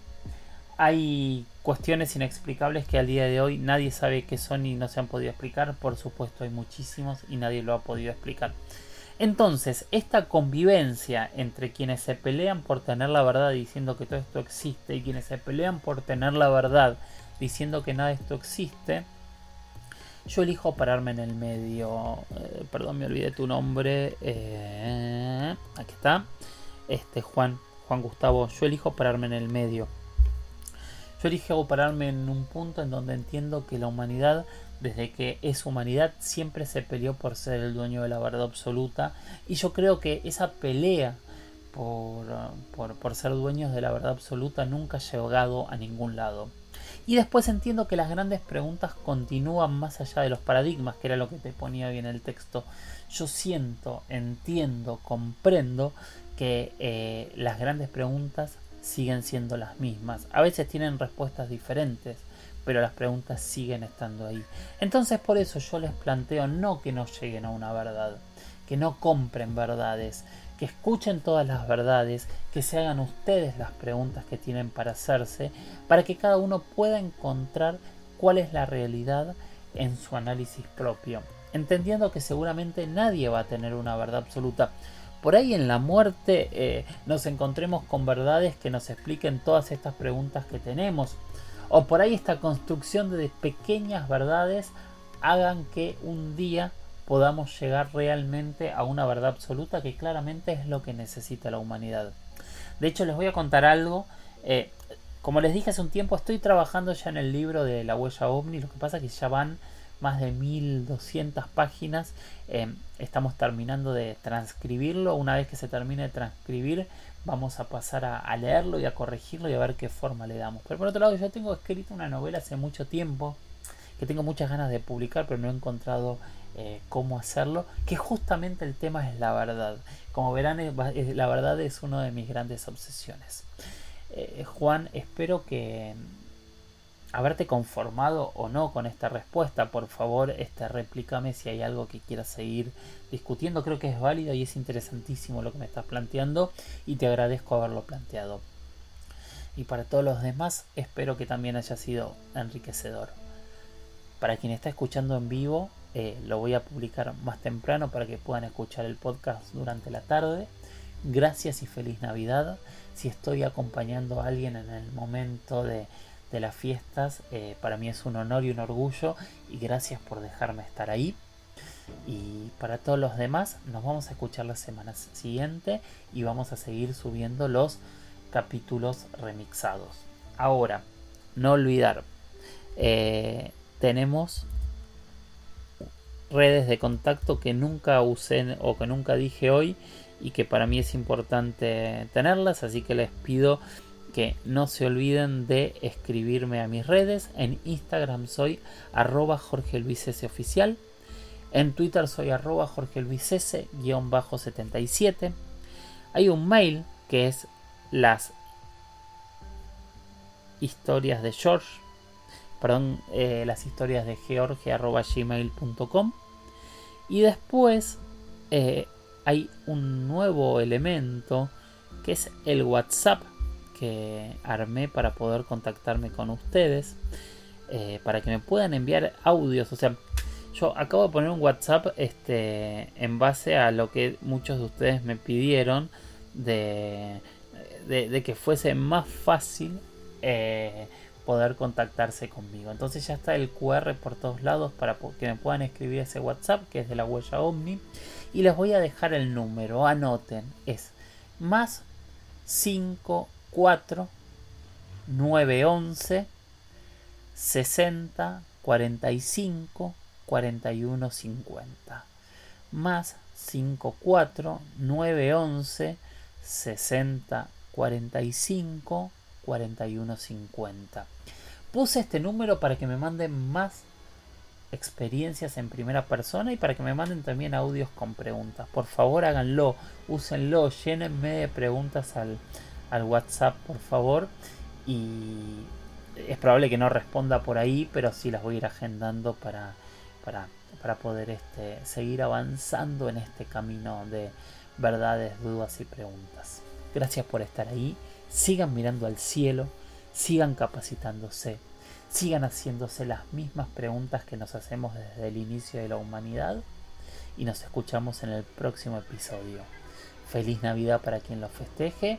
Hay 0.76 1.46
cuestiones 1.64 2.14
inexplicables 2.14 2.86
que 2.86 2.98
al 2.98 3.06
día 3.06 3.24
de 3.24 3.40
hoy 3.40 3.56
nadie 3.56 3.90
sabe 3.90 4.26
qué 4.26 4.36
son 4.36 4.66
y 4.66 4.74
no 4.74 4.86
se 4.86 5.00
han 5.00 5.06
podido 5.06 5.30
explicar. 5.30 5.74
Por 5.74 5.96
supuesto 5.96 6.44
hay 6.44 6.50
muchísimos 6.50 7.20
y 7.30 7.36
nadie 7.38 7.62
lo 7.62 7.72
ha 7.72 7.80
podido 7.80 8.12
explicar. 8.12 8.52
Entonces, 9.18 9.86
esta 9.90 10.28
convivencia 10.28 11.30
entre 11.34 11.72
quienes 11.72 12.02
se 12.02 12.16
pelean 12.16 12.60
por 12.60 12.80
tener 12.80 13.08
la 13.08 13.22
verdad 13.22 13.52
diciendo 13.52 13.96
que 13.96 14.04
todo 14.04 14.18
esto 14.18 14.40
existe 14.40 14.94
y 14.94 15.00
quienes 15.00 15.24
se 15.24 15.38
pelean 15.38 15.80
por 15.80 16.02
tener 16.02 16.34
la 16.34 16.50
verdad 16.50 16.98
diciendo 17.40 17.82
que 17.82 17.94
nada 17.94 18.10
de 18.10 18.16
esto 18.16 18.34
existe, 18.34 19.04
yo 20.26 20.42
elijo 20.42 20.74
pararme 20.74 21.12
en 21.12 21.20
el 21.20 21.34
medio. 21.34 22.18
Eh, 22.36 22.64
perdón, 22.70 22.98
me 22.98 23.06
olvidé 23.06 23.30
tu 23.30 23.46
nombre. 23.46 24.18
Eh, 24.20 25.54
aquí 25.76 25.92
está. 25.92 26.26
Este 26.88 27.22
Juan, 27.22 27.58
Juan 27.88 28.02
Gustavo. 28.02 28.48
Yo 28.48 28.66
elijo 28.66 28.92
pararme 28.92 29.28
en 29.28 29.32
el 29.32 29.48
medio. 29.48 29.88
Yo 31.24 31.28
elijo 31.28 31.66
pararme 31.66 32.10
en 32.10 32.28
un 32.28 32.44
punto 32.44 32.82
en 32.82 32.90
donde 32.90 33.14
entiendo 33.14 33.66
que 33.66 33.78
la 33.78 33.86
humanidad, 33.86 34.44
desde 34.80 35.10
que 35.10 35.38
es 35.40 35.64
humanidad, 35.64 36.12
siempre 36.18 36.66
se 36.66 36.82
peleó 36.82 37.14
por 37.14 37.34
ser 37.34 37.60
el 37.60 37.72
dueño 37.72 38.02
de 38.02 38.10
la 38.10 38.18
verdad 38.18 38.42
absoluta. 38.42 39.14
Y 39.48 39.54
yo 39.54 39.72
creo 39.72 40.00
que 40.00 40.20
esa 40.24 40.52
pelea 40.52 41.16
por, 41.72 42.26
por, 43.00 43.14
ser 43.14 43.32
dueños 43.32 43.74
de 43.74 43.80
la 43.80 43.90
verdad 43.90 44.10
absoluta 44.10 44.66
nunca 44.66 44.98
ha 44.98 45.00
llegado 45.00 45.66
a 45.70 45.78
ningún 45.78 46.14
lado. 46.14 46.50
Y 47.06 47.16
después 47.16 47.48
entiendo 47.48 47.88
que 47.88 47.96
las 47.96 48.10
grandes 48.10 48.40
preguntas 48.40 48.92
continúan 48.92 49.72
más 49.72 50.02
allá 50.02 50.20
de 50.20 50.28
los 50.28 50.40
paradigmas, 50.40 50.96
que 50.96 51.06
era 51.06 51.16
lo 51.16 51.30
que 51.30 51.36
te 51.36 51.52
ponía 51.52 51.88
bien 51.88 52.04
el 52.04 52.20
texto. 52.20 52.64
Yo 53.08 53.26
siento, 53.28 54.02
entiendo, 54.10 55.00
comprendo 55.02 55.94
que 56.36 56.74
eh, 56.78 57.32
las 57.34 57.58
grandes 57.58 57.88
preguntas 57.88 58.58
siguen 58.84 59.22
siendo 59.22 59.56
las 59.56 59.80
mismas. 59.80 60.26
A 60.32 60.42
veces 60.42 60.68
tienen 60.68 60.98
respuestas 60.98 61.48
diferentes, 61.48 62.18
pero 62.64 62.80
las 62.80 62.92
preguntas 62.92 63.40
siguen 63.40 63.82
estando 63.82 64.26
ahí. 64.26 64.44
Entonces 64.80 65.18
por 65.18 65.38
eso 65.38 65.58
yo 65.58 65.78
les 65.78 65.92
planteo 65.92 66.46
no 66.46 66.80
que 66.80 66.92
no 66.92 67.06
lleguen 67.06 67.46
a 67.46 67.50
una 67.50 67.72
verdad, 67.72 68.16
que 68.68 68.76
no 68.76 69.00
compren 69.00 69.54
verdades, 69.54 70.24
que 70.58 70.66
escuchen 70.66 71.20
todas 71.20 71.46
las 71.46 71.66
verdades, 71.66 72.28
que 72.52 72.62
se 72.62 72.78
hagan 72.78 73.00
ustedes 73.00 73.58
las 73.58 73.72
preguntas 73.72 74.24
que 74.26 74.38
tienen 74.38 74.70
para 74.70 74.92
hacerse, 74.92 75.50
para 75.88 76.04
que 76.04 76.16
cada 76.16 76.36
uno 76.36 76.60
pueda 76.60 76.98
encontrar 76.98 77.78
cuál 78.18 78.38
es 78.38 78.52
la 78.52 78.66
realidad 78.66 79.34
en 79.74 79.96
su 79.96 80.16
análisis 80.16 80.64
propio, 80.76 81.22
entendiendo 81.52 82.12
que 82.12 82.20
seguramente 82.20 82.86
nadie 82.86 83.28
va 83.28 83.40
a 83.40 83.44
tener 83.44 83.74
una 83.74 83.96
verdad 83.96 84.22
absoluta 84.22 84.70
por 85.24 85.36
ahí 85.36 85.54
en 85.54 85.68
la 85.68 85.78
muerte 85.78 86.50
eh, 86.52 86.84
nos 87.06 87.24
encontremos 87.24 87.82
con 87.84 88.04
verdades 88.04 88.56
que 88.56 88.68
nos 88.68 88.90
expliquen 88.90 89.38
todas 89.42 89.72
estas 89.72 89.94
preguntas 89.94 90.44
que 90.44 90.58
tenemos. 90.58 91.16
O 91.70 91.86
por 91.86 92.02
ahí 92.02 92.12
esta 92.12 92.40
construcción 92.40 93.10
de 93.10 93.30
pequeñas 93.40 94.06
verdades 94.06 94.68
hagan 95.22 95.64
que 95.72 95.96
un 96.02 96.36
día 96.36 96.72
podamos 97.06 97.58
llegar 97.58 97.88
realmente 97.94 98.70
a 98.70 98.84
una 98.84 99.06
verdad 99.06 99.30
absoluta 99.30 99.80
que 99.80 99.96
claramente 99.96 100.52
es 100.52 100.66
lo 100.66 100.82
que 100.82 100.92
necesita 100.92 101.50
la 101.50 101.58
humanidad. 101.58 102.12
De 102.78 102.88
hecho, 102.88 103.06
les 103.06 103.16
voy 103.16 103.24
a 103.24 103.32
contar 103.32 103.64
algo. 103.64 104.04
Eh, 104.42 104.70
como 105.22 105.40
les 105.40 105.54
dije 105.54 105.70
hace 105.70 105.80
un 105.80 105.88
tiempo, 105.88 106.16
estoy 106.16 106.38
trabajando 106.38 106.92
ya 106.92 107.08
en 107.08 107.16
el 107.16 107.32
libro 107.32 107.64
de 107.64 107.82
la 107.82 107.96
huella 107.96 108.28
ovni. 108.28 108.60
Lo 108.60 108.68
que 108.68 108.78
pasa 108.78 108.98
es 108.98 109.02
que 109.02 109.08
ya 109.08 109.28
van 109.28 109.56
más 110.04 110.20
de 110.20 110.32
1200 110.32 111.48
páginas. 111.48 112.12
Em, 112.46 112.76
estamos 112.98 113.34
terminando 113.36 113.94
de 113.94 114.18
transcribirlo. 114.20 115.14
Una 115.16 115.34
vez 115.34 115.48
que 115.48 115.56
se 115.56 115.66
termine 115.66 116.02
de 116.02 116.08
transcribir, 116.10 116.86
vamos 117.24 117.58
a 117.58 117.64
pasar 117.64 118.04
a, 118.04 118.36
leerlo 118.36 118.78
y 118.78 118.84
a 118.84 118.94
corregirlo 118.94 119.48
y 119.48 119.54
a 119.54 119.58
ver 119.58 119.76
qué 119.76 119.88
forma 119.88 120.26
le 120.26 120.36
damos. 120.36 120.62
Pero 120.68 120.76
por 120.76 120.88
otro 120.88 121.00
lado, 121.00 121.16
yo 121.16 121.30
tengo 121.30 121.54
escrito 121.54 121.94
una 121.94 122.10
novela 122.10 122.38
hace 122.38 122.54
mucho 122.56 122.86
tiempo 122.86 123.34
que 123.98 124.04
tengo 124.04 124.22
muchas 124.22 124.50
ganas 124.50 124.70
de 124.70 124.78
publicar, 124.78 125.24
pero 125.26 125.40
no 125.40 125.48
he 125.48 125.54
encontrado 125.54 126.18
eh, 126.56 126.80
cómo 126.90 127.18
hacerlo. 127.18 127.64
Que 127.86 127.96
justamente 127.96 128.66
el 128.66 128.74
tema 128.74 129.08
es 129.08 129.18
la 129.18 129.32
verdad. 129.32 129.78
Como 130.12 130.34
verán, 130.34 130.58
la 131.16 131.26
verdad 131.26 131.58
es 131.62 131.82
una 131.82 132.02
de 132.02 132.12
mis 132.12 132.28
grandes 132.28 132.68
obsesiones. 132.68 133.44
Eh, 134.10 134.44
Juan, 134.44 134.90
espero 134.92 135.46
que 135.46 135.94
haberte 137.14 137.46
conformado 137.46 138.32
o 138.34 138.48
no 138.48 138.72
con 138.72 138.86
esta 138.86 139.08
respuesta. 139.08 139.70
Por 139.70 139.86
favor, 139.86 140.30
este, 140.30 140.66
replícame 140.66 141.32
si 141.32 141.48
hay 141.48 141.62
algo 141.62 141.86
que 141.86 142.00
quieras 142.00 142.26
seguir 142.26 142.72
discutiendo. 143.12 143.62
Creo 143.62 143.78
que 143.78 143.88
es 143.88 144.00
válido 144.00 144.34
y 144.34 144.42
es 144.42 144.56
interesantísimo 144.56 145.40
lo 145.40 145.52
que 145.52 145.58
me 145.58 145.64
estás 145.64 145.84
planteando 145.84 146.52
y 146.86 146.96
te 146.96 147.06
agradezco 147.06 147.54
haberlo 147.54 147.82
planteado. 147.82 148.40
Y 149.56 149.64
para 149.64 149.84
todos 149.84 150.02
los 150.02 150.22
demás, 150.22 150.64
espero 150.74 151.16
que 151.16 151.24
también 151.24 151.54
haya 151.54 151.76
sido 151.76 152.16
enriquecedor. 152.34 153.10
Para 154.18 154.36
quien 154.36 154.52
está 154.52 154.68
escuchando 154.68 155.16
en 155.16 155.28
vivo, 155.28 155.70
eh, 155.94 156.18
lo 156.26 156.38
voy 156.38 156.54
a 156.54 156.64
publicar 156.64 157.14
más 157.22 157.38
temprano 157.40 157.92
para 157.92 158.06
que 158.06 158.18
puedan 158.18 158.42
escuchar 158.42 158.86
el 158.86 158.96
podcast 158.96 159.52
durante 159.52 159.92
la 159.92 160.00
tarde. 160.00 160.48
Gracias 161.04 161.62
y 161.62 161.66
feliz 161.66 162.02
Navidad. 162.02 162.58
Si 162.96 163.06
estoy 163.06 163.44
acompañando 163.44 164.20
a 164.20 164.26
alguien 164.26 164.56
en 164.56 164.70
el 164.70 164.90
momento 164.90 165.62
de 165.62 165.86
de 166.32 166.40
las 166.40 166.54
fiestas. 166.54 167.22
Eh, 167.30 167.56
para 167.60 167.76
mí 167.76 167.88
es 167.88 168.04
un 168.06 168.16
honor 168.16 168.44
y 168.44 168.50
un 168.50 168.58
orgullo 168.58 169.16
y 169.50 169.58
gracias 169.58 170.00
por 170.00 170.20
dejarme 170.20 170.62
estar 170.62 170.90
ahí. 170.90 171.14
Y 172.06 172.50
para 172.58 172.78
todos 172.78 172.98
los 172.98 173.16
demás, 173.16 173.58
nos 173.66 173.84
vamos 173.84 174.08
a 174.08 174.12
escuchar 174.12 174.46
la 174.46 174.56
semana 174.56 174.94
siguiente 174.94 175.80
y 176.12 176.22
vamos 176.22 176.52
a 176.52 176.56
seguir 176.56 176.94
subiendo 176.94 177.48
los 177.48 177.78
capítulos 178.30 179.06
remixados. 179.20 180.00
Ahora, 180.36 180.82
no 181.36 181.52
olvidar, 181.52 182.02
eh, 182.76 183.52
tenemos 183.80 184.46
redes 186.30 186.66
de 186.66 186.78
contacto 186.78 187.38
que 187.38 187.54
nunca 187.54 188.00
usé 188.02 188.56
o 188.60 188.76
que 188.76 188.86
nunca 188.86 189.14
dije 189.14 189.50
hoy 189.50 189.76
y 190.20 190.30
que 190.30 190.44
para 190.44 190.66
mí 190.66 190.78
es 190.78 190.94
importante 190.94 192.08
tenerlas, 192.12 192.64
así 192.64 192.82
que 192.82 192.94
les 192.94 193.10
pido 193.10 193.60
que 194.14 194.36
no 194.44 194.68
se 194.68 194.86
olviden 194.86 195.48
de 195.48 195.74
escribirme 195.82 196.60
a 196.62 196.68
mis 196.68 196.86
redes. 196.86 197.30
En 197.36 197.58
Instagram 197.64 198.28
soy 198.28 198.60
arroba 198.92 199.36
Jorge 199.38 199.80
Luis. 199.80 200.06
Oficial. 200.24 200.78
En 201.50 201.72
Twitter 201.72 202.06
soy 202.06 202.30
arroba 202.30 202.66
Jorge 202.68 203.02
Luis 203.02 203.32
S. 203.32 203.68
77. 204.38 205.32
Hay 206.12 206.28
un 206.28 206.48
mail 206.48 206.84
que 207.08 207.26
es 207.26 207.48
las 207.90 208.32
historias 210.60 211.22
de 211.22 211.32
George. 211.32 211.66
Perdón, 212.60 213.00
eh, 213.12 213.42
las 213.46 213.66
historias 213.66 214.06
de 214.06 214.16
George 214.16 214.72
arroba 214.72 215.02
gmail.com. 215.02 216.12
Y 217.08 217.20
después 217.20 217.98
eh, 218.52 218.86
hay 219.24 219.50
un 219.66 220.06
nuevo 220.06 220.60
elemento 220.60 221.50
que 222.04 222.12
es 222.12 222.30
el 222.46 222.62
WhatsApp 222.62 223.22
armé 224.42 224.88
para 224.88 225.14
poder 225.14 225.44
contactarme 225.44 226.10
con 226.10 226.30
ustedes, 226.30 226.96
eh, 227.70 228.00
para 228.04 228.20
que 228.20 228.30
me 228.30 228.38
puedan 228.38 228.74
enviar 228.74 229.14
audios. 229.24 229.72
O 229.72 229.76
sea, 229.76 229.96
yo 230.54 230.76
acabo 230.78 231.06
de 231.06 231.12
poner 231.12 231.30
un 231.30 231.40
WhatsApp 231.40 231.88
este, 231.96 232.92
en 232.96 233.18
base 233.18 233.56
a 233.56 233.70
lo 233.70 233.90
que 233.90 234.16
muchos 234.20 234.58
de 234.58 234.64
ustedes 234.64 235.04
me 235.04 235.16
pidieron 235.16 235.90
de, 236.34 237.20
de, 237.88 238.22
que 238.22 238.34
fuese 238.34 238.74
más 238.74 239.06
fácil 239.06 239.80
eh, 240.22 240.86
poder 241.26 241.56
contactarse 241.56 242.28
conmigo. 242.28 242.70
Entonces 242.70 243.06
ya 243.06 243.14
está 243.14 243.34
el 243.34 243.50
QR 243.50 243.94
por 243.94 244.14
todos 244.14 244.42
lados 244.42 244.72
para 244.72 244.96
que 245.18 245.26
me 245.26 245.36
puedan 245.36 245.62
escribir 245.62 246.00
ese 246.00 246.20
WhatsApp 246.20 246.68
que 246.68 246.80
es 246.80 246.88
de 246.88 246.94
la 246.94 247.04
huella 247.04 247.40
Omni. 247.40 247.80
Y 248.32 248.42
les 248.42 248.56
voy 248.56 248.72
a 248.72 248.80
dejar 248.80 249.14
el 249.14 249.34
número, 249.34 249.86
anoten, 249.86 250.44
es 250.66 250.90
más 251.38 251.82
5 252.44 253.28
4 253.54 254.08
911 255.06 256.26
60 257.34 258.42
45 258.62 259.94
41 260.26 261.10
50 261.10 262.04
más 262.72 263.16
54 263.34 264.60
911 264.78 265.96
60 266.42 267.48
45 267.72 269.10
41 269.44 270.16
50 270.16 271.06
puse 271.72 272.00
este 272.00 272.20
número 272.20 272.60
para 272.60 272.76
que 272.76 272.86
me 272.86 272.96
manden 272.96 273.52
más 273.52 273.82
experiencias 274.72 275.56
en 275.56 275.68
primera 275.68 276.06
persona 276.06 276.52
y 276.52 276.56
para 276.56 276.74
que 276.74 276.82
me 276.82 276.94
manden 276.94 277.22
también 277.22 277.54
audios 277.54 277.88
con 277.94 278.14
preguntas. 278.14 278.68
Por 278.72 278.86
favor 278.86 279.24
háganlo 279.24 279.76
úsenlo 280.08 280.70
llénenme 280.70 281.30
de 281.30 281.48
preguntas 281.48 282.16
al, 282.16 282.38
al 282.94 283.02
WhatsApp, 283.02 283.56
por 283.66 283.78
favor. 283.78 284.28
Y 284.86 285.64
es 286.28 286.38
probable 286.38 286.70
que 286.70 286.78
no 286.78 286.88
responda 286.88 287.42
por 287.42 287.58
ahí, 287.58 287.88
pero 287.92 288.12
sí 288.12 288.30
las 288.30 288.42
voy 288.42 288.54
a 288.54 288.58
ir 288.58 288.66
agendando 288.66 289.34
para, 289.34 289.74
para 290.24 290.46
para 290.84 290.96
poder 290.96 291.30
este, 291.30 291.78
seguir 291.82 292.22
avanzando 292.22 293.08
en 293.08 293.16
este 293.16 293.46
camino 293.46 294.04
de 294.10 294.30
verdades, 294.76 295.32
dudas 295.42 295.80
y 295.80 295.86
preguntas. 295.86 296.60
Gracias 296.94 297.24
por 297.24 297.40
estar 297.40 297.68
ahí. 297.68 297.96
Sigan 298.28 298.74
mirando 298.74 299.06
al 299.06 299.16
cielo, 299.16 299.66
sigan 300.12 300.54
capacitándose, 300.54 301.56
sigan 302.10 302.44
haciéndose 302.44 303.06
las 303.06 303.32
mismas 303.32 303.66
preguntas 303.68 304.24
que 304.24 304.36
nos 304.36 304.54
hacemos 304.54 304.92
desde 304.92 305.28
el 305.28 305.38
inicio 305.38 305.80
de 305.80 305.88
la 305.88 305.96
humanidad 305.96 306.62
y 307.38 307.46
nos 307.46 307.62
escuchamos 307.62 308.22
en 308.22 308.28
el 308.28 308.42
próximo 308.42 308.98
episodio. 308.98 309.62
Feliz 310.28 310.62
Navidad 310.62 311.00
para 311.00 311.20
quien 311.20 311.40
lo 311.40 311.48
festeje 311.48 312.18